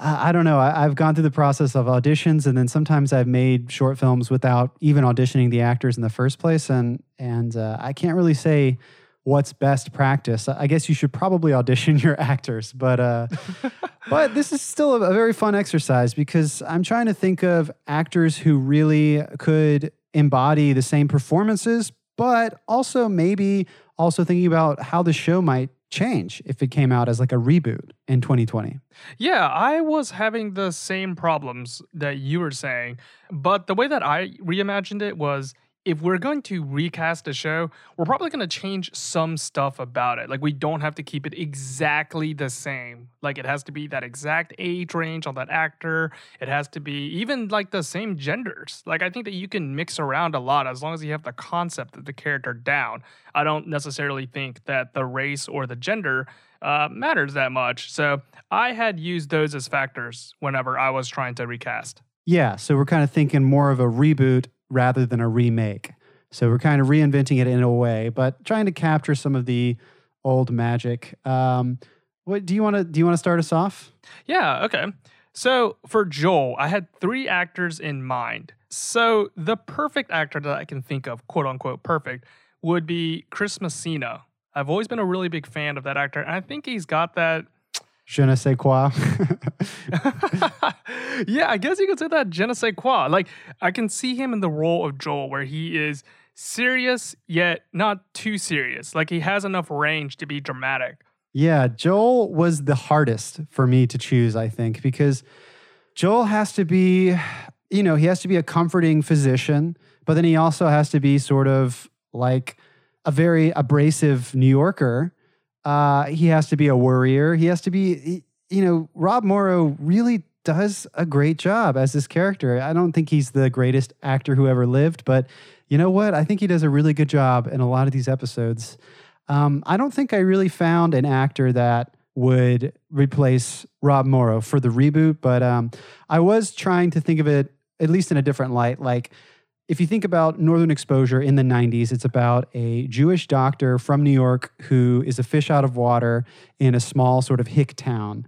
[0.02, 0.58] I don't know.
[0.58, 4.30] I, I've gone through the process of auditions, and then sometimes I've made short films
[4.30, 8.32] without even auditioning the actors in the first place, and and uh, I can't really
[8.32, 8.78] say
[9.24, 10.48] what's best practice.
[10.48, 13.26] I guess you should probably audition your actors, but uh,
[14.10, 17.70] but this is still a, a very fun exercise because I'm trying to think of
[17.86, 23.66] actors who really could embody the same performances, but also maybe
[23.98, 27.36] also thinking about how the show might change if it came out as like a
[27.36, 28.78] reboot in 2020.
[29.18, 32.98] Yeah, I was having the same problems that you were saying,
[33.30, 35.52] but the way that I reimagined it was
[35.84, 40.18] if we're going to recast the show, we're probably going to change some stuff about
[40.18, 40.28] it.
[40.28, 43.08] Like we don't have to keep it exactly the same.
[43.22, 46.12] Like it has to be that exact age range on that actor.
[46.38, 48.82] It has to be even like the same genders.
[48.84, 51.22] Like I think that you can mix around a lot as long as you have
[51.22, 53.02] the concept of the character down.
[53.34, 56.26] I don't necessarily think that the race or the gender
[56.60, 57.90] uh, matters that much.
[57.90, 58.20] So
[58.50, 62.02] I had used those as factors whenever I was trying to recast.
[62.26, 65.92] Yeah, so we're kind of thinking more of a reboot rather than a remake.
[66.30, 69.46] So we're kind of reinventing it in a way, but trying to capture some of
[69.46, 69.76] the
[70.24, 71.14] old magic.
[71.24, 71.78] Um,
[72.24, 72.98] what do you want to do?
[73.00, 73.92] You want to start us off?
[74.26, 74.64] Yeah.
[74.64, 74.86] Okay.
[75.34, 78.52] So for Joel, I had three actors in mind.
[78.68, 82.24] So the perfect actor that I can think of, quote unquote perfect,
[82.62, 84.22] would be Chris Messina.
[84.54, 87.14] I've always been a really big fan of that actor, and I think he's got
[87.14, 87.46] that
[88.04, 88.90] je ne sais quoi.
[91.26, 93.08] yeah, I guess you could say that je ne sais quoi.
[93.08, 93.28] Like,
[93.60, 96.02] I can see him in the role of Joel where he is
[96.34, 98.94] serious, yet not too serious.
[98.94, 101.02] Like, he has enough range to be dramatic.
[101.32, 105.22] Yeah, Joel was the hardest for me to choose, I think, because
[105.94, 107.16] Joel has to be,
[107.70, 110.98] you know, he has to be a comforting physician, but then he also has to
[110.98, 112.56] be sort of like
[113.04, 115.14] a very abrasive New Yorker
[115.64, 117.34] uh, he has to be a worrier.
[117.34, 122.06] He has to be, you know, Rob Morrow really does a great job as this
[122.06, 122.60] character.
[122.60, 125.26] I don't think he's the greatest actor who ever lived, but
[125.68, 126.14] you know what?
[126.14, 128.78] I think he does a really good job in a lot of these episodes.
[129.28, 134.58] Um, I don't think I really found an actor that would replace Rob Morrow for
[134.58, 135.70] the reboot, but um,
[136.08, 138.80] I was trying to think of it at least in a different light.
[138.80, 139.10] Like,
[139.70, 144.02] if you think about Northern Exposure in the 90s, it's about a Jewish doctor from
[144.02, 146.24] New York who is a fish out of water
[146.58, 148.26] in a small sort of hick town.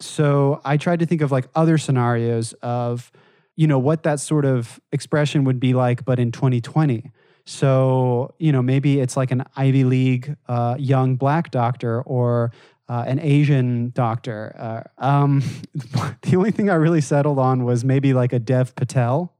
[0.00, 3.10] So I tried to think of like other scenarios of,
[3.56, 7.10] you know, what that sort of expression would be like, but in 2020.
[7.46, 12.52] So, you know, maybe it's like an Ivy League uh, young black doctor or
[12.90, 14.54] uh, an Asian doctor.
[14.58, 15.42] Uh, um,
[16.20, 19.31] the only thing I really settled on was maybe like a Dev Patel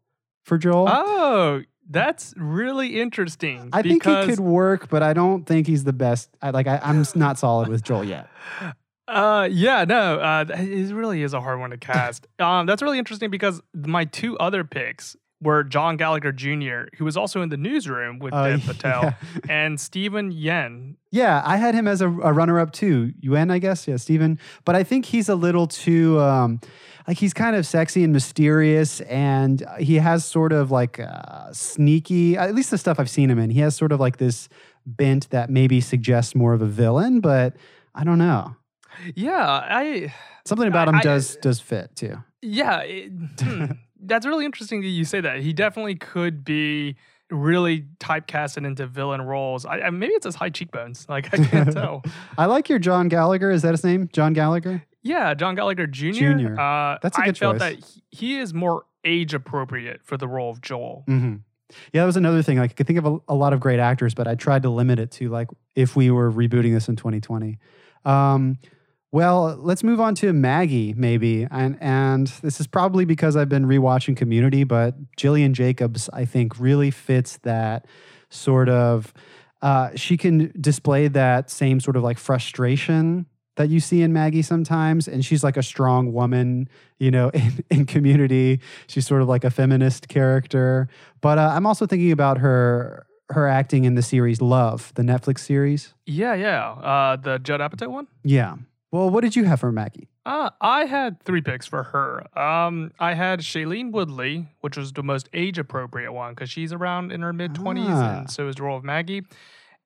[0.44, 0.88] for Joel.
[0.88, 3.68] Oh, that's really interesting.
[3.72, 6.30] I think he could work, but I don't think he's the best.
[6.40, 8.28] I, like I, am not solid with Joel yet.
[9.08, 12.28] Uh, yeah, no, uh, it really is a hard one to cast.
[12.38, 17.16] um, that's really interesting because my two other picks were John Gallagher Jr., who was
[17.16, 19.14] also in the newsroom with uh, Dev Patel, yeah.
[19.48, 20.96] and Steven Yen.
[21.10, 23.12] Yeah, I had him as a, a runner-up too.
[23.22, 23.86] Yeun, I guess.
[23.86, 24.38] Yeah, Steven.
[24.64, 26.20] But I think he's a little too.
[26.20, 26.60] Um,
[27.06, 32.36] like he's kind of sexy and mysterious and he has sort of like uh, sneaky
[32.36, 34.48] at least the stuff i've seen him in he has sort of like this
[34.86, 37.56] bent that maybe suggests more of a villain but
[37.94, 38.54] i don't know
[39.14, 40.12] yeah i
[40.44, 43.64] something about him I, does I, does fit too yeah it, hmm,
[44.02, 46.96] that's really interesting that you say that he definitely could be
[47.30, 49.64] really typecasted into villain roles.
[49.64, 51.06] I, I, maybe it's his high cheekbones.
[51.12, 52.02] Like I can't tell.
[52.38, 53.50] I like your John Gallagher.
[53.50, 54.08] Is that his name?
[54.12, 54.82] John Gallagher.
[55.02, 56.12] Yeah, John Gallagher Jr.
[56.12, 56.60] Jr.
[56.60, 57.60] Uh, That's a good I felt choice.
[57.60, 61.04] that he, he, is more age appropriate for the role of Joel.
[61.08, 61.36] Mm-hmm.
[61.92, 62.58] Yeah, that was another thing.
[62.58, 64.70] Like I could think of a, a, lot of great actors, but I tried to
[64.70, 67.58] limit it to like if we were rebooting this in 2020.
[68.04, 68.58] Um,
[69.12, 71.46] well, let's move on to Maggie, maybe.
[71.50, 76.58] And and this is probably because I've been rewatching Community, but Gillian Jacobs, I think,
[76.58, 77.86] really fits that
[78.30, 79.12] sort of.
[79.60, 84.42] Uh, she can display that same sort of like frustration that you see in Maggie
[84.42, 85.06] sometimes.
[85.06, 88.60] And she's like a strong woman, you know, in, in community.
[88.86, 90.88] She's sort of like a feminist character.
[91.20, 95.40] But uh, I'm also thinking about her her acting in the series Love, the Netflix
[95.40, 95.94] series.
[96.06, 96.70] Yeah, yeah.
[96.72, 98.06] Uh, the Judd Apatow one?
[98.24, 98.56] Yeah.
[98.92, 100.08] Well, what did you have for Maggie?
[100.26, 102.38] Uh, I had three picks for her.
[102.38, 107.10] Um, I had Shailene Woodley, which was the most age appropriate one because she's around
[107.10, 108.18] in her mid 20s, ah.
[108.18, 109.22] and so is the role of Maggie.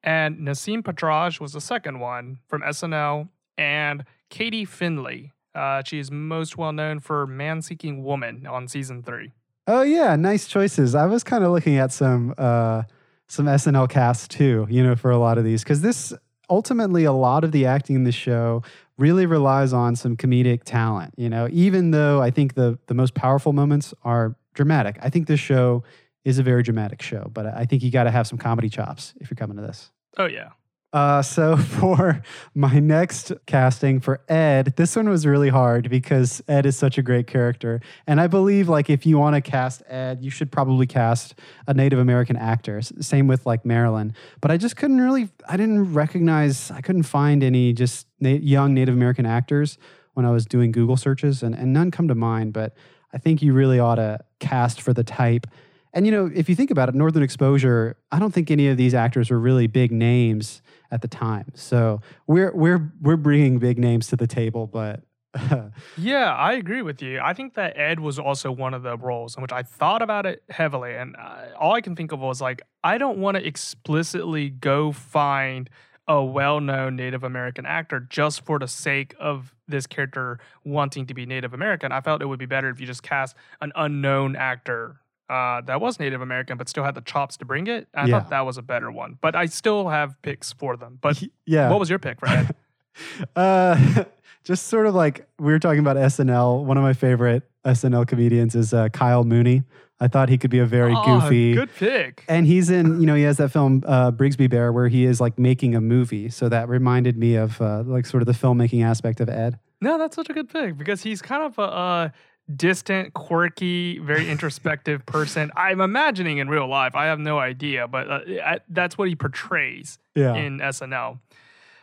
[0.02, 5.32] And Nasim Pedrad was the second one from SNL and Katie Findlay.
[5.54, 9.32] Uh, she is most well known for Man Seeking Woman on season three.
[9.68, 10.94] Oh yeah, nice choices.
[10.94, 12.82] I was kind of looking at some uh,
[13.28, 16.12] some SNL casts too, you know, for a lot of these because this
[16.50, 18.62] ultimately a lot of the acting in the show
[18.98, 21.14] really relies on some comedic talent.
[21.16, 25.26] You know, even though I think the the most powerful moments are dramatic, I think
[25.26, 25.84] this show
[26.24, 27.30] is a very dramatic show.
[27.32, 29.90] But I think you got to have some comedy chops if you're coming to this.
[30.18, 30.50] Oh yeah.
[30.92, 32.22] Uh, so for
[32.54, 37.02] my next casting for Ed, this one was really hard because Ed is such a
[37.02, 40.86] great character, and I believe like if you want to cast Ed, you should probably
[40.86, 41.34] cast
[41.66, 42.80] a Native American actor.
[42.82, 47.42] Same with like Marilyn, but I just couldn't really, I didn't recognize, I couldn't find
[47.42, 49.78] any just na- young Native American actors
[50.14, 52.52] when I was doing Google searches, and and none come to mind.
[52.52, 52.74] But
[53.12, 55.46] I think you really ought to cast for the type.
[55.92, 58.76] And you know, if you think about it, Northern Exposure, I don't think any of
[58.76, 61.52] these actors were really big names at the time.
[61.54, 65.02] So we're we're we're bringing big names to the table, but
[65.98, 67.20] Yeah, I agree with you.
[67.22, 70.26] I think that Ed was also one of the roles in which I thought about
[70.26, 73.46] it heavily, and uh, all I can think of was like, I don't want to
[73.46, 75.68] explicitly go find
[76.08, 81.26] a well-known Native American actor just for the sake of this character wanting to be
[81.26, 81.90] Native American.
[81.90, 85.80] I felt it would be better if you just cast an unknown actor uh, that
[85.80, 87.88] was Native American but still had the chops to bring it.
[87.94, 88.20] I Yeah.
[88.20, 90.98] thought that was a better one, but I still have picks for them.
[91.00, 91.70] But yeah.
[91.70, 92.54] what was your pick for Ed?
[93.36, 94.04] uh,
[94.44, 96.64] just sort of like we were talking about SNL.
[96.64, 99.62] One of my favorite SNL comedians is uh, Kyle Mooney.
[99.98, 101.54] I thought he could be a very Oh, goofy.
[101.54, 102.22] good pick.
[102.28, 105.22] And he's in, you know, he has that film uh, Brigsby Bear where he is
[105.22, 106.28] like making a movie.
[106.28, 109.58] So that reminded me of uh, like sort of the filmmaking aspect of Ed.
[109.80, 112.08] No, that's such a good pick because he's kind of a, uh
[112.54, 115.50] distant, quirky, very introspective person.
[115.56, 116.94] I'm imagining in real life.
[116.94, 120.34] I have no idea, but uh, I, that's what he portrays Yeah.
[120.34, 121.18] in SNL.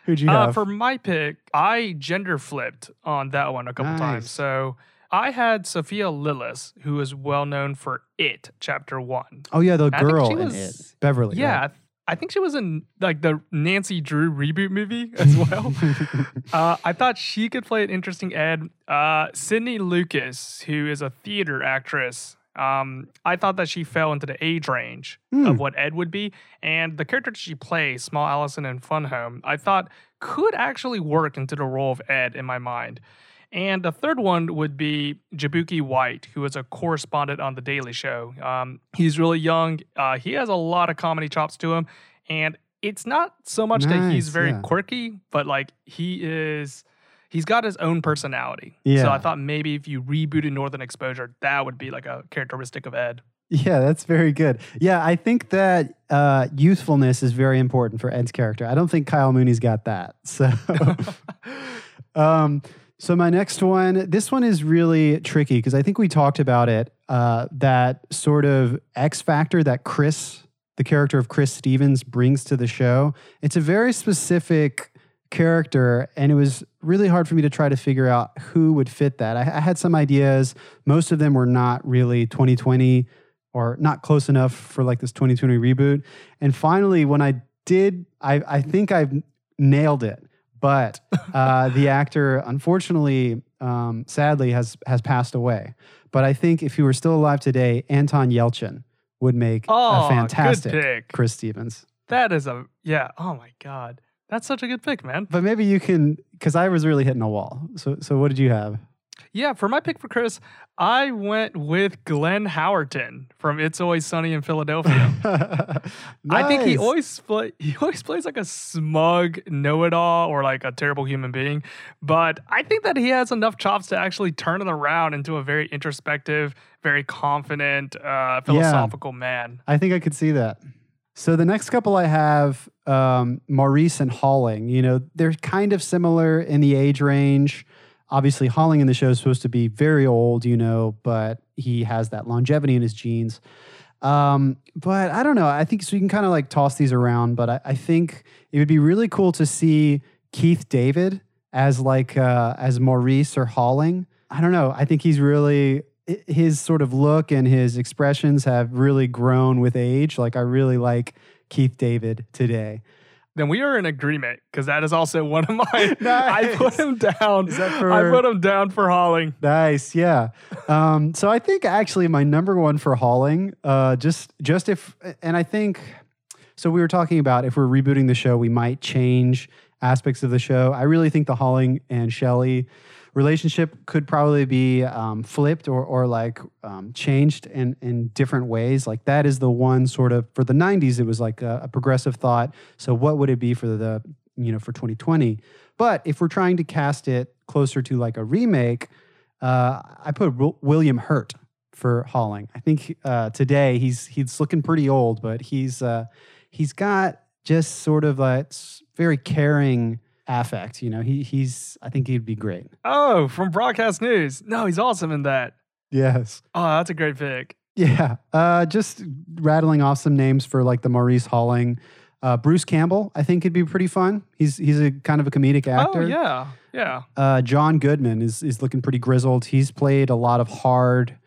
[0.05, 0.53] Who'd you Uh, have?
[0.53, 3.99] for my pick, I gender flipped on that one a couple Nice.
[3.99, 4.31] times.
[4.31, 4.75] So
[5.11, 9.43] I had Sophia Lillis, who is well known for It, Chapter One.
[9.51, 11.37] oh yeah, the girl she in it, Beverly.
[11.37, 11.71] yeah, right?
[12.07, 15.73] I think she was in like the Nancy Drew reboot movie as well.
[16.51, 18.69] Uh, I thought she could play an interesting Ed.
[18.87, 24.27] Uh, Sydney Lucas, who is a theater actress, um, I thought that she fell into
[24.27, 25.47] the age range Hmm.
[25.47, 26.31] of what Ed would be.
[26.61, 29.89] And the character she plays, Small Allison in Fun Home, I thought
[30.19, 32.99] could actually work into the role of Ed in my mind.
[33.53, 37.93] And the third one would be Jaboukie White, who is a correspondent on The Daily
[37.93, 38.33] Show.
[38.41, 39.79] Um, he's really young.
[39.95, 41.85] Uh, he has a lot of comedy chops to him.
[42.27, 44.61] And it's not so much that he's very yeah.
[44.61, 46.83] quirky, but like he is,
[47.29, 48.79] he's got his own personality.
[48.83, 49.03] Yeah.
[49.03, 52.87] So I thought maybe if you rebooted Northern Exposure, that would be like a characteristic
[52.87, 53.21] of Ed.
[53.49, 54.59] Yeah, that's very good.
[54.81, 58.65] Yeah, I think that uh, youthfulness is very important for Ed's character.
[58.65, 60.15] I don't think Kyle Mooney's got that.
[60.23, 60.51] So,
[62.15, 62.63] um,
[63.03, 66.69] so my next one, this one is really tricky because I think we talked about
[66.69, 66.93] it.
[67.09, 70.43] Uh, that sort of X factor that Chris,
[70.77, 73.13] the character of Chris Stevens, brings to the show.
[73.41, 74.93] It's a very specific
[75.31, 78.87] character, and it was really hard for me to try to figure out who would
[78.87, 79.35] fit that.
[79.35, 80.55] I, I had some ideas.
[80.85, 83.05] Most of them were not really 2020
[83.51, 86.03] or not close enough for like this 2020 reboot.
[86.39, 89.11] And finally, when I did, I, I think I've
[89.59, 90.23] nailed it.
[90.63, 91.01] But
[91.33, 95.75] uh, the actor, unfortunately, um, sadly, has has passed away.
[96.11, 98.83] But I think if he were still alive today, Anton Yelchin
[99.19, 101.11] would make Oh, a fantastic.
[101.11, 101.85] Chris Stevens.
[102.07, 103.09] That is a, yeah.
[103.17, 103.99] Oh my God.
[104.29, 105.27] That's such a good pick, man.
[105.29, 107.67] But maybe you can, because I was really hitting a wall.
[107.75, 108.79] So, so what did you have?
[109.31, 110.39] Yeah, for my pick for Chris,
[110.77, 115.11] I went with Glenn Howerton from It's Always Sunny in Philadelphia.
[116.29, 120.71] I think he always play, he always plays like a smug know-it-all or like a
[120.71, 121.63] terrible human being,
[122.01, 125.43] but I think that he has enough chops to actually turn it around into a
[125.43, 129.61] very introspective, very confident, uh, philosophical man.
[129.67, 130.59] I think I could see that.
[131.15, 134.69] So the next couple I have, um, Maurice and Holling.
[134.69, 137.65] You know, they're kind of similar in the age range.
[138.13, 141.83] Obviously, Holling in the show is supposed to be very old, you know, but he
[141.83, 143.41] has that longevity in his genes.
[144.03, 145.47] Um, but I don't know.
[145.47, 145.95] I think so.
[145.95, 148.77] You can kind of like toss these around, but I, I think it would be
[148.77, 151.21] really cool to see Keith David
[151.53, 154.05] as like uh, as Maurice or Holling.
[154.29, 154.71] I don't know.
[154.77, 159.75] I think he's really his sort of look and his expressions have really grown with
[159.75, 160.19] age.
[160.19, 161.15] Like I really like
[161.49, 162.83] Keith David today.
[163.35, 165.97] Then we are in agreement because that is also one of mine.
[166.05, 167.47] I put him down.
[167.47, 169.33] Is that I for- put him down for Holling.
[169.41, 170.29] Nice, yeah.
[170.67, 175.35] Um, so I think actually my number one for Holling, uh, just just if, and
[175.35, 175.79] I think
[176.55, 176.69] so.
[176.69, 179.49] We were talking about if we're rebooting the show, we might change
[179.81, 180.71] aspects of the show.
[180.71, 182.67] I really think the Holling and Shelly
[183.13, 188.87] relationship could probably be um, flipped or or like um, changed in in different ways.
[188.87, 190.99] Like that is the one sort of for the '90s.
[190.99, 192.53] It was like a, a progressive thought.
[192.77, 194.01] So what would it be for the
[194.35, 195.39] you know for 2020?
[195.77, 198.87] But if we're trying to cast it closer to like a remake,
[199.41, 201.33] uh, I put Wil- William Hurt
[201.71, 202.49] for Holling.
[202.55, 206.05] I think uh, today he's he's looking pretty old, but he's uh,
[206.49, 208.53] he's got just sort of like
[208.95, 210.81] very caring affect.
[210.81, 212.67] You know, he he's I think he'd be great.
[212.85, 214.43] Oh, from broadcast news.
[214.45, 215.55] No, he's awesome in that.
[215.91, 216.41] Yes.
[216.55, 217.55] Oh, that's a great pick.
[217.75, 218.17] Yeah.
[218.31, 219.03] Uh, just
[219.35, 221.79] rattling off some names for like the Maurice Holling.
[222.21, 224.23] Uh, Bruce Campbell, I think could be pretty fun.
[224.37, 226.03] He's he's a kind of a comedic actor.
[226.03, 226.47] Oh, yeah.
[226.71, 227.01] Yeah.
[227.17, 229.45] Uh, John Goodman is is looking pretty grizzled.
[229.45, 231.17] He's played a lot of hard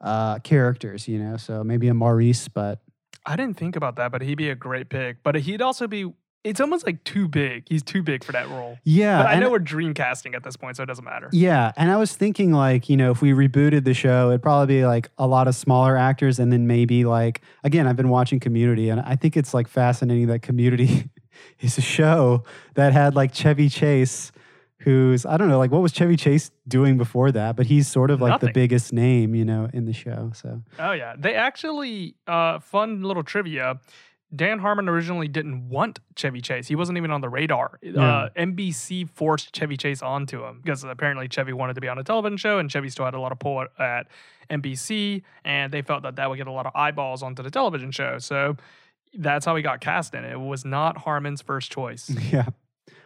[0.00, 2.80] uh, characters, you know, so maybe a Maurice, but
[3.24, 5.22] I didn't think about that, but he'd be a great pick.
[5.22, 6.12] But he'd also be,
[6.46, 7.64] it's almost like too big.
[7.68, 8.78] He's too big for that role.
[8.84, 9.22] yeah.
[9.22, 11.28] But I know we're dream casting at this point, so it doesn't matter.
[11.32, 14.76] Yeah, and I was thinking like, you know, if we rebooted the show, it'd probably
[14.76, 18.40] be like a lot of smaller actors and then maybe like again, I've been watching
[18.40, 21.10] Community and I think it's like fascinating that Community
[21.60, 22.44] is a show
[22.74, 24.32] that had like Chevy Chase
[24.80, 28.10] who's I don't know, like what was Chevy Chase doing before that, but he's sort
[28.10, 30.30] of like the biggest name, you know, in the show.
[30.34, 33.80] So, Oh yeah, they actually uh fun little trivia.
[34.34, 36.66] Dan Harmon originally didn't want Chevy Chase.
[36.66, 37.78] He wasn't even on the radar.
[37.84, 42.02] Uh, NBC forced Chevy Chase onto him because apparently Chevy wanted to be on a
[42.04, 44.06] television show, and Chevy still had a lot of pull at- at
[44.50, 47.90] NBC, and they felt that that would get a lot of eyeballs onto the television
[47.92, 48.18] show.
[48.18, 48.56] So
[49.14, 50.32] that's how he got cast in it.
[50.32, 52.10] It was not Harmon's first choice.
[52.32, 52.46] yeah.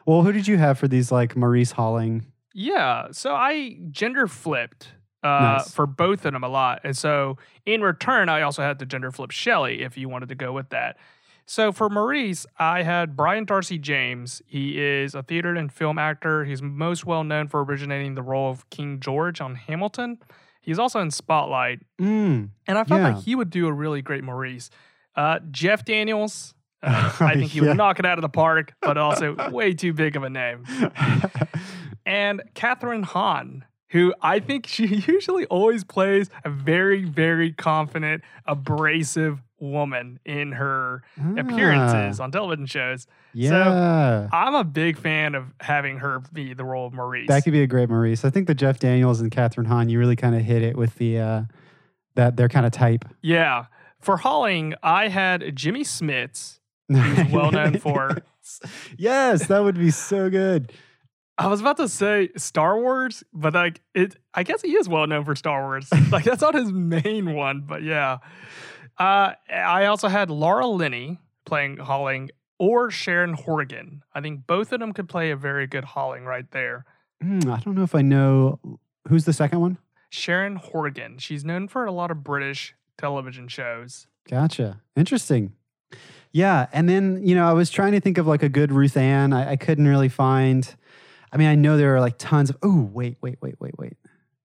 [0.07, 2.27] Well, who did you have for these like Maurice Holling?
[2.55, 4.89] Yeah, so I gender flipped
[5.23, 5.29] uh,
[5.59, 5.71] Nice.
[5.73, 7.37] for both of them a lot, and so
[7.67, 10.71] in return, I also had to gender flip Shelly if you wanted to go with
[10.71, 10.97] that.
[11.47, 14.41] So for Maurice, I had Brian d'Arcy James.
[14.47, 16.45] He is a theater and film actor.
[16.45, 20.19] He's most well known for originating the role of King George on Hamilton.
[20.61, 22.51] He's also in Spotlight, Mm.
[22.69, 23.09] and I felt Yeah.
[23.15, 24.71] like he would do a really great Maurice.
[25.17, 26.55] Uh, Jeff Daniels.
[26.83, 27.69] Uh, I think he Yeah.
[27.69, 30.65] would knock it out of the park, but also way too big of a name
[32.07, 39.41] and Kathryn Hahn, who I think she usually always plays a very, very confident, abrasive
[39.59, 41.03] woman in her
[41.37, 43.07] appearances Ah, on television shows.
[43.35, 44.29] yeah.
[44.33, 47.29] I'm a big fan of having her be the role of Maurice.
[47.29, 48.25] That could be a great Maurice.
[48.25, 50.95] I think the Jeff Daniels and Kathryn Hahn, you really kind of hit it with
[50.97, 51.43] the uh,
[52.15, 53.05] that they're kind of type.
[53.23, 53.67] yeah.
[54.01, 56.59] For Holling, I had Jimmy Smits.
[56.89, 58.23] He's well known for-
[58.97, 60.73] Yes, that would be so good.
[61.41, 65.07] I was about to say Star Wars, but like it, I guess he is well
[65.07, 65.89] known for Star Wars.
[66.11, 68.19] like that's not his main one, but yeah.
[68.99, 74.03] Uh, I also had Laura Linney playing Holling or Sharon Horgan.
[74.15, 76.85] I think both of them could play a very good Holling right there.
[77.23, 78.61] Hmm, I don't know if I know
[79.09, 79.79] who's the second one.
[80.11, 81.17] Sharon Horgan.
[81.17, 84.09] She's known for a lot of British television shows.
[84.29, 84.83] Gotcha.
[84.95, 85.55] Interesting.
[86.33, 88.99] Yeah, and then you know I was trying to think of like a good Ruth
[88.99, 89.33] Ann.
[89.33, 90.77] I, I couldn't really find.
[91.33, 92.57] I mean, I know there are like tons of.
[92.63, 93.97] Oh, wait, wait, wait, wait, wait.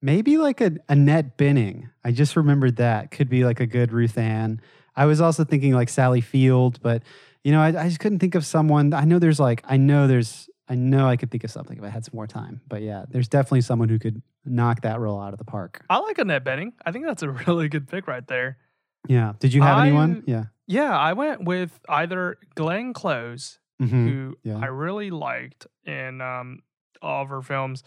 [0.02, 1.90] Maybe like a Annette Bening.
[2.04, 4.62] I just remembered that could be like a good Ruth Ann.
[4.96, 7.02] I was also thinking like Sally Field, but
[7.44, 8.94] you know I, I just couldn't think of someone.
[8.94, 11.84] I know there's like I know there's I know I could think of something if
[11.84, 12.62] I had some more time.
[12.68, 15.84] But yeah, there's definitely someone who could knock that role out of the park.
[15.90, 16.74] I like Annette Bening.
[16.86, 18.58] I think that's a really good pick right there.
[19.08, 19.34] Yeah.
[19.40, 20.12] Did you have anyone?
[20.12, 20.44] I'm- Yeah.
[20.68, 23.90] Yeah, I went with either Glenn Close Mhm.
[23.90, 24.58] who yeah.
[24.58, 26.62] I really liked in um,
[27.02, 27.84] all of her films,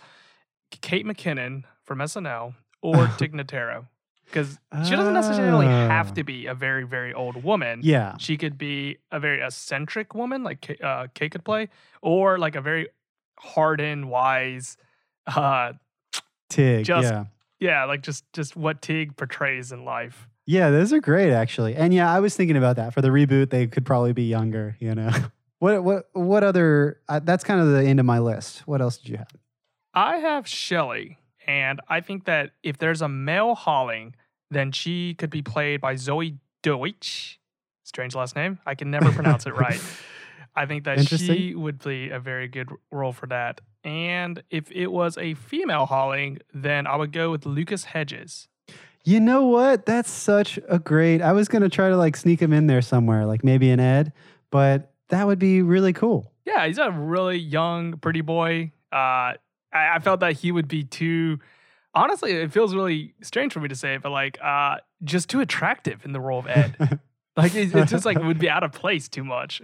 [0.70, 3.86] Kate McKinnon from SNL or Tig Notaro.
[4.24, 7.80] Because she doesn't necessarily have to be a very, very old woman.
[7.82, 8.16] Yeah.
[8.18, 11.70] She could be a very eccentric woman, like Kate, uh, Kate could play,
[12.02, 12.88] or like a very
[13.38, 14.76] hardened, wise,
[15.34, 15.72] uh,
[16.50, 16.84] Tig.
[16.84, 17.24] Just- yeah.
[17.58, 20.28] yeah, like just just what Tig portrays in life.
[20.44, 21.74] Yeah, those are great actually.
[21.74, 22.92] And yeah, I was thinking about that.
[22.94, 25.10] For the reboot, they could probably be younger, you know.
[25.58, 28.60] what what what other uh, that's kind of the end of my list.
[28.66, 29.32] What else did you have?
[29.94, 34.14] I have Shelly, and I think that if there's a male Holling,
[34.50, 37.40] then she could be played by Zoey Deutch.
[37.84, 38.58] Strange last name.
[38.66, 39.80] I can never pronounce it right.
[40.54, 43.60] I think that she would play a very good role for that.
[43.84, 48.48] And if it was a female Holling, then I would go with Lucas Hedges.
[49.04, 49.86] You know what?
[49.86, 51.22] That's such a great.
[51.22, 53.80] I was going to try to like sneak him in there somewhere, like maybe an
[53.80, 54.12] Ed,
[54.50, 56.32] but that would be really cool.
[56.44, 58.72] Yeah, he's a really young, pretty boy.
[58.92, 59.34] Uh,
[59.72, 61.38] I, I felt that he would be too.
[61.94, 65.40] Honestly, it feels really strange for me to say it, but like, uh, just too
[65.40, 67.00] attractive in the role of Ed.
[67.36, 69.62] like, it, it just like would be out of place too much.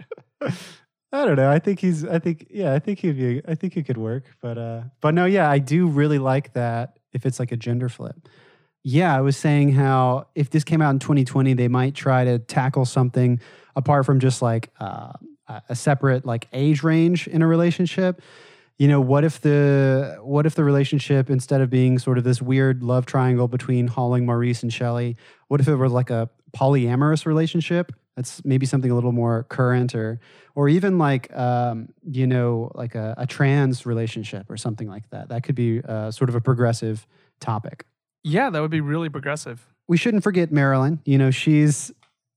[1.15, 1.49] I don't know.
[1.49, 2.03] I think he's.
[2.03, 2.73] I think yeah.
[2.73, 3.41] I think he'd be.
[3.47, 4.25] I think he could work.
[4.41, 4.83] But uh.
[5.01, 5.25] But no.
[5.25, 5.49] Yeah.
[5.49, 6.99] I do really like that.
[7.13, 8.27] If it's like a gender flip.
[8.83, 9.15] Yeah.
[9.15, 12.85] I was saying how if this came out in 2020, they might try to tackle
[12.85, 13.39] something
[13.75, 15.13] apart from just like uh,
[15.47, 18.21] a separate like age range in a relationship.
[18.77, 22.41] You know, what if the what if the relationship instead of being sort of this
[22.41, 25.15] weird love triangle between Holling, Maurice, and Shelly,
[25.47, 27.93] what if it was like a polyamorous relationship?
[28.15, 30.19] That's maybe something a little more current, or
[30.55, 35.29] or even like um, you know like a, a, trans relationship or something like that.
[35.29, 37.05] That could be uh, sort of a progressive
[37.39, 37.85] topic.
[38.23, 39.65] Yeah, that would be really progressive.
[39.87, 40.99] We shouldn't forget Marilyn.
[41.05, 41.91] You know, she's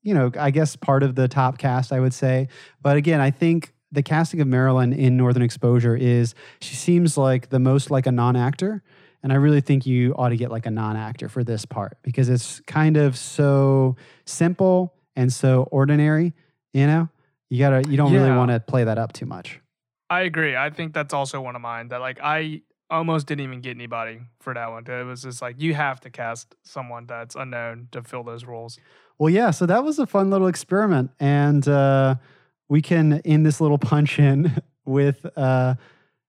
[0.09, 2.49] you know I guess part of the top cast, I would say.
[2.81, 7.51] But again, I think the casting of Marilyn in Northern Exposure is she seems like
[7.51, 8.83] the most like a non-actor.
[9.23, 11.99] And I really think you ought to get like a non actor for this part
[12.03, 16.33] because it's kind of so simple and so ordinary,
[16.73, 17.09] you know?
[17.51, 18.21] You gotta you don't yeah.
[18.21, 19.61] really want to play that up too much.
[20.09, 20.57] I agree.
[20.57, 24.21] I think that's also one of mine that like I almost didn't even get anybody
[24.41, 24.85] for that one.
[24.87, 28.79] It was just like you have to cast someone that's unknown to fill those roles.
[29.19, 31.11] Well, yeah, so that was a fun little experiment.
[31.19, 32.17] And uh,
[32.69, 35.75] we can end this little punch in with uh,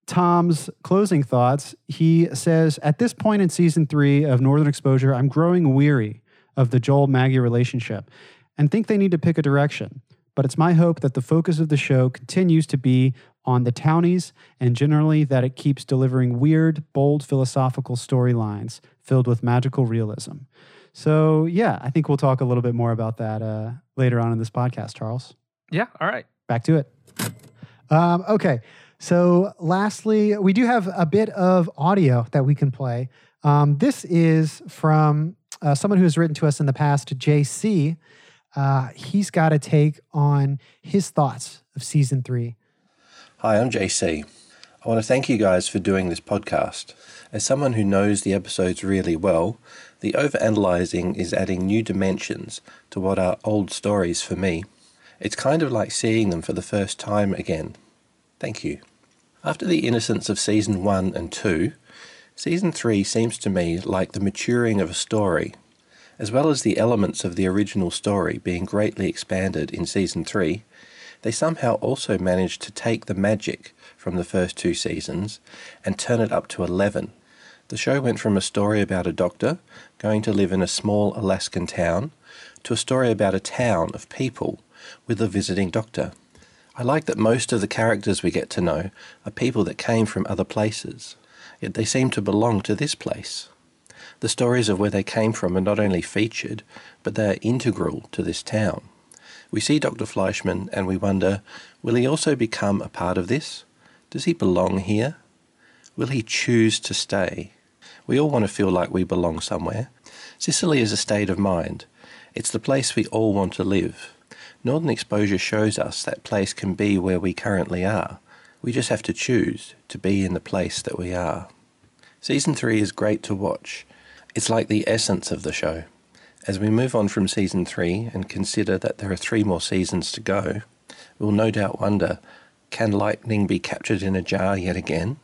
[0.07, 1.75] Tom's closing thoughts.
[1.87, 6.21] He says, At this point in season three of Northern Exposure, I'm growing weary
[6.57, 8.09] of the Joel Maggie relationship
[8.57, 10.01] and think they need to pick a direction.
[10.35, 13.13] But it's my hope that the focus of the show continues to be
[13.45, 19.43] on the townies and generally that it keeps delivering weird, bold philosophical storylines filled with
[19.43, 20.37] magical realism.
[20.93, 24.31] So, yeah, I think we'll talk a little bit more about that uh, later on
[24.31, 25.35] in this podcast, Charles.
[25.71, 26.25] Yeah, all right.
[26.47, 26.91] Back to it.
[27.89, 28.59] Um, okay.
[28.99, 33.09] So, lastly, we do have a bit of audio that we can play.
[33.43, 37.97] Um, this is from uh, someone who has written to us in the past, JC
[38.55, 42.55] uh, he's got a take on his thoughts of season three.
[43.37, 44.25] Hi, I'm JC.
[44.83, 46.93] I want to thank you guys for doing this podcast.
[47.31, 49.59] As someone who knows the episodes really well,
[49.99, 54.63] the overanalyzing is adding new dimensions to what are old stories for me.
[55.19, 57.75] It's kind of like seeing them for the first time again.
[58.39, 58.79] Thank you.
[59.43, 61.73] After the innocence of season 1 and 2,
[62.35, 65.53] season 3 seems to me like the maturing of a story
[66.19, 70.63] as well as the elements of the original story being greatly expanded in season 3,
[71.21, 75.39] they somehow also managed to take the magic from the first two seasons
[75.85, 77.13] and turn it up to 11.
[77.69, 79.59] The show went from a story about a doctor
[79.99, 82.09] going to live in a small Alaskan town
[82.63, 84.59] to a story about a town of people
[85.05, 86.13] with a visiting doctor.
[86.75, 88.89] I like that most of the characters we get to know
[89.23, 91.15] are people that came from other places,
[91.61, 93.49] yet they seem to belong to this place.
[94.21, 96.63] The stories of where they came from are not only featured,
[97.03, 98.81] but they are integral to this town.
[99.51, 100.05] We see Dr.
[100.05, 101.43] Fleischman and we wonder
[101.83, 103.63] will he also become a part of this?
[104.09, 105.17] Does he belong here?
[105.95, 107.51] Will he choose to stay?
[108.09, 109.91] We all want to feel like we belong somewhere.
[110.39, 111.85] Cicely is a state of mind.
[112.33, 114.15] It's the place we all want to live.
[114.63, 118.17] Northern Exposure shows us that place can be where we currently are.
[118.63, 121.49] We just have to choose to be in the place that we are.
[122.19, 123.85] Season 3 is great to watch.
[124.33, 125.83] It's like the essence of the show.
[126.47, 130.11] As we move on from season three and consider that there are three more seasons
[130.13, 130.63] to go,
[131.19, 132.17] we'll no doubt wonder
[132.71, 135.17] can lightning be captured in a jar yet again?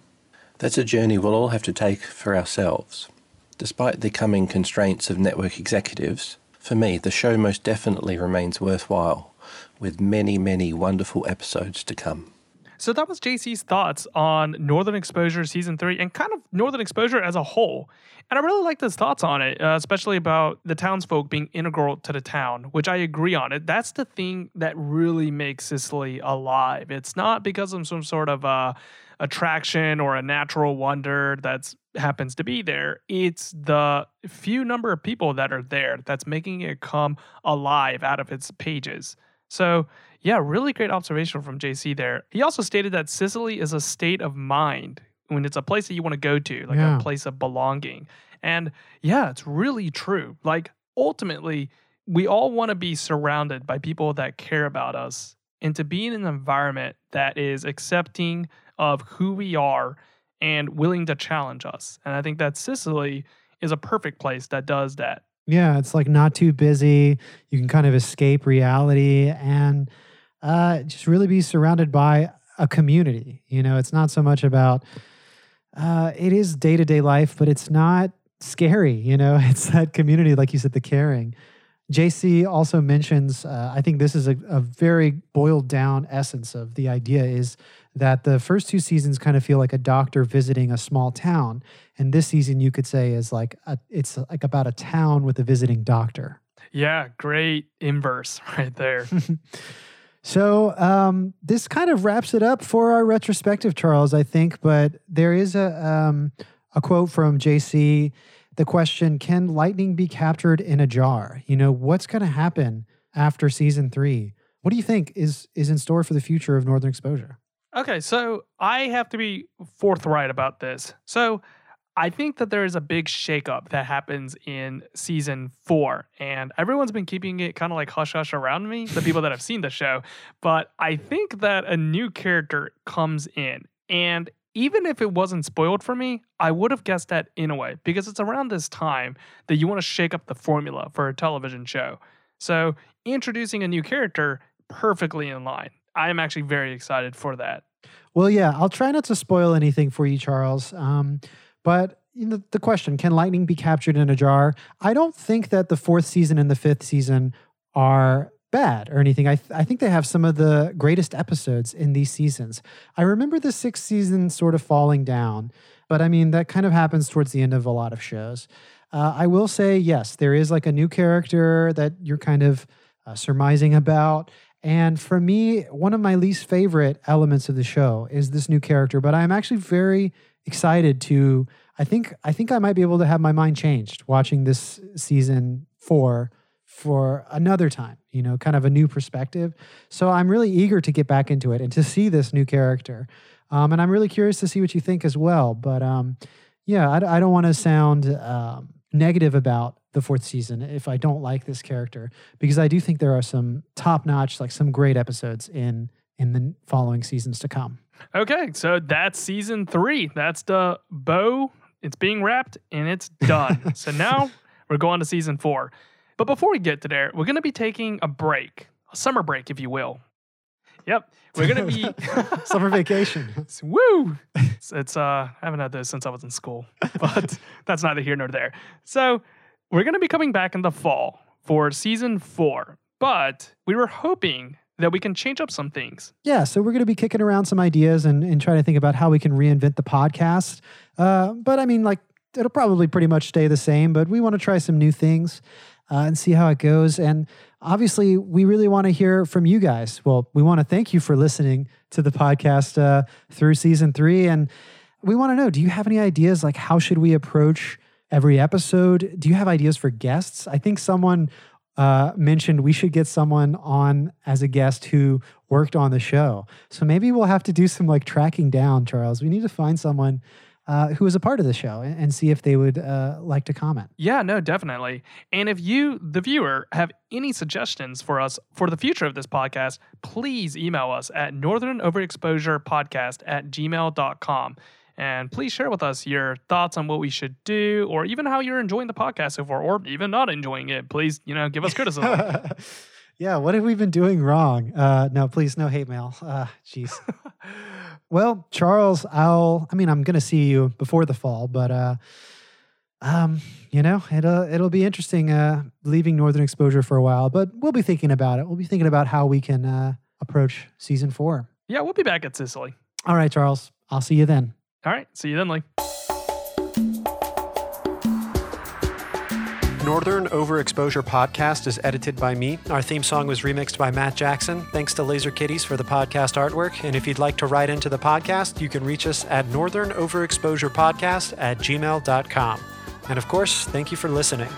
[0.60, 3.10] That's a journey we'll all have to take for ourselves.
[3.58, 9.34] Despite the coming constraints of network executives, for me, the show most definitely remains worthwhile,
[9.80, 12.32] with many, many wonderful episodes to come.
[12.78, 17.22] So that was JC's thoughts on Northern Exposure season three and kind of Northern Exposure
[17.22, 17.90] as a whole.
[18.30, 21.98] And I really liked his thoughts on it, uh, especially about the townsfolk being integral
[21.98, 23.52] to the town, which I agree on.
[23.52, 26.92] It that's the thing that really makes Cicely alive.
[26.92, 28.74] It's not because of some sort of uh,
[29.20, 33.02] attraction or a natural wonder that happens to be there.
[33.08, 38.20] It's the few number of people that are there that's making it come alive out
[38.20, 39.16] of its pages.
[39.50, 39.88] So,
[40.22, 42.24] yeah, really great observation from JC there.
[42.32, 45.94] He also stated that Cicely is a state of mind when it's a place that
[45.94, 46.98] you want to go to, like yeah.
[46.98, 48.08] a place of belonging.
[48.44, 48.72] And
[49.02, 50.38] yeah, it's really true.
[50.44, 51.70] Like ultimately,
[52.08, 56.06] we all want to be surrounded by people that care about us and to be
[56.06, 58.48] in an environment that is accepting
[58.78, 59.98] of who we are
[60.42, 62.00] and willing to challenge us.
[62.06, 63.26] And I think that Cicely
[63.62, 65.24] is a perfect place that does that.
[65.48, 67.20] Yeah, it's like not too busy.
[67.50, 69.90] You can kind of escape reality and
[70.42, 73.44] uh, just really be surrounded by a community.
[73.48, 74.84] You know, it's not so much about
[75.76, 78.94] uh, it is day to day life, but it's not scary.
[78.94, 81.36] You know, it's that community, like you said, the caring.
[81.92, 86.74] JC also mentions, uh, I think this is a, a, very boiled down essence of
[86.74, 87.58] the idea is
[87.96, 91.64] that the first two seasons kind of feel like a doctor visiting a small town.
[91.98, 95.40] And this season, you could say, is like, a, it's like about a town with
[95.40, 96.42] a visiting doctor.
[96.72, 99.08] Yeah, great inverse right there.
[100.28, 104.12] So um, this kind of wraps it up for our retrospective, Charles.
[104.12, 106.32] I think, but there is a um,
[106.74, 108.12] a quote from JC.
[108.56, 111.44] The question: Can lightning be captured in a jar?
[111.46, 114.34] You know what's going to happen after season three.
[114.62, 117.38] What do you think is is in store for the future of Northern Exposure?
[117.76, 119.48] Okay, so I have to be
[119.78, 120.94] forthright about this.
[121.06, 121.42] So
[121.98, 126.94] I think that there is a big shakeup that happens in season four, and everyone's
[126.94, 129.62] been keeping it kind of like hush hush around me, the people that have seen
[129.62, 130.04] the show.
[130.42, 135.84] But I think that a new character comes in, and even if it wasn't spoiled
[135.84, 139.18] for me, I would have guessed that in a way because it's around this time
[139.48, 142.00] that you want to shake up the formula for a television show.
[142.40, 144.40] So introducing a new character
[144.70, 145.72] perfectly in line.
[145.96, 147.64] I am actually very excited for that.
[148.14, 150.74] Well, yeah, I'll try not to spoil anything for you, Charles.
[150.74, 151.20] Um,
[151.64, 154.54] but you know, the question can lightning be captured in a jar?
[154.80, 157.34] I don't think that the fourth season and the fifth season
[157.74, 159.28] are bad or anything.
[159.28, 162.62] I, th- I think they have some of the greatest episodes in these seasons.
[162.96, 165.52] I remember the sixth season sort of falling down,
[165.90, 168.48] but I mean, that kind of happens towards the end of a lot of shows.
[168.94, 172.66] Uh, I will say, yes, there is like a new character that you're kind of
[173.06, 174.32] uh, surmising about.
[174.66, 178.60] And for me, one of my least favorite elements of the show is this new
[178.60, 180.12] character, but I'm actually very
[180.48, 181.46] excited to
[181.78, 184.80] I think I think I might be able to have my mind changed watching this
[184.96, 186.32] season 4
[186.64, 189.54] for another time, you know, kind of a new perspective.
[189.90, 193.08] So I'm really eager to get back into it and to see this new character.
[193.52, 195.54] Um, and I'm really curious to see what you think as well.
[195.54, 196.18] But um,
[196.66, 200.98] yeah, I, I, don't want to sound um, negative about the fourth season if I
[200.98, 204.72] don't like this character because I do think there are some top notch, like some
[204.72, 205.90] great episodes in
[206.20, 207.80] in the following seasons to come.
[208.14, 210.12] Okay, so that's season three.
[210.14, 211.52] That's the bow.
[211.82, 213.74] It's being wrapped and it's done.
[213.76, 214.30] so now
[214.70, 215.72] we're going to season four.
[216.18, 219.24] But before we get to there, we're going to be taking a break, a summer
[219.24, 220.00] break, if you will.
[220.88, 221.94] Yep, we're going to be
[222.46, 223.28] summer vacation.
[223.64, 224.18] Woo!
[224.36, 226.66] It's, it's uh, I haven't had this since I was in school,
[227.00, 228.54] but that's neither here nor there.
[228.84, 229.22] So
[229.72, 233.88] we're going to be coming back in the fall for season four, but we were
[233.88, 236.14] hoping that we can change up some things.
[236.24, 238.78] Yeah, so we're going to be kicking around some ideas and, and trying to think
[238.78, 240.62] about how we can reinvent the podcast.
[240.98, 242.00] Uh, but I mean, like,
[242.36, 245.42] it'll probably pretty much stay the same, but we want to try some new things
[245.90, 247.00] uh, and see how it goes.
[247.00, 247.28] And
[247.62, 250.04] obviously, we really want to hear from you guys.
[250.04, 254.28] Well, we want to thank you for listening to the podcast uh, through season three.
[254.28, 254.50] And
[255.02, 256.44] we want to know do you have any ideas?
[256.44, 257.80] Like, how should we approach
[258.12, 259.16] every episode?
[259.18, 260.48] Do you have ideas for guests?
[260.48, 261.30] I think someone
[261.78, 266.48] uh, mentioned we should get someone on as a guest who worked on the show.
[266.70, 269.22] So maybe we'll have to do some like tracking down, Charles.
[269.22, 270.22] We need to find someone
[270.68, 273.46] uh, who was a part of the show and, see if they would uh, like
[273.46, 273.90] to comment.
[273.98, 275.04] Yeah, no, definitely.
[275.32, 279.28] And if you, the viewer, have any suggestions for us for the future of this
[279.28, 284.56] podcast, please email us at northernoverexposurepodcast at gmail.com.
[284.98, 288.40] And please share with us your thoughts on what we should do, or even how
[288.40, 290.90] you're enjoying the podcast so far, or even not enjoying it.
[290.90, 292.18] Please, you know, give us criticism.
[293.18, 294.74] yeah, what have we been doing wrong?
[294.74, 296.16] Uh, no, please, no hate mail.
[296.22, 296.94] Uh, jeez.
[298.10, 299.68] well, Charles, I'll.
[299.70, 301.96] I mean, I'm gonna see you before the fall, but uh,
[303.02, 303.42] um,
[303.72, 307.72] you know, it'll it'll be interesting uh, leaving Northern Exposure for a while, but we'll
[307.72, 308.48] be thinking about it.
[308.48, 311.50] We'll be thinking about how we can uh, approach season four.
[311.68, 312.74] Yeah, we'll be back at Cicely.
[313.06, 313.72] All right, Charles.
[313.90, 314.55] I'll see you then.
[314.86, 315.08] All right.
[315.14, 315.64] See you then, Lee.
[319.84, 322.58] Northern Overexposure podcast is edited by me.
[322.72, 324.64] Our theme song was remixed by Matt Jackson.
[324.72, 326.84] Thanks to Laser Kitties for the podcast artwork.
[326.84, 329.92] And if you'd like to write into the podcast, you can reach us at Northern
[329.92, 332.60] Overexposure Podcast at gmail.com.
[333.10, 334.50] And of course, thank you for listening.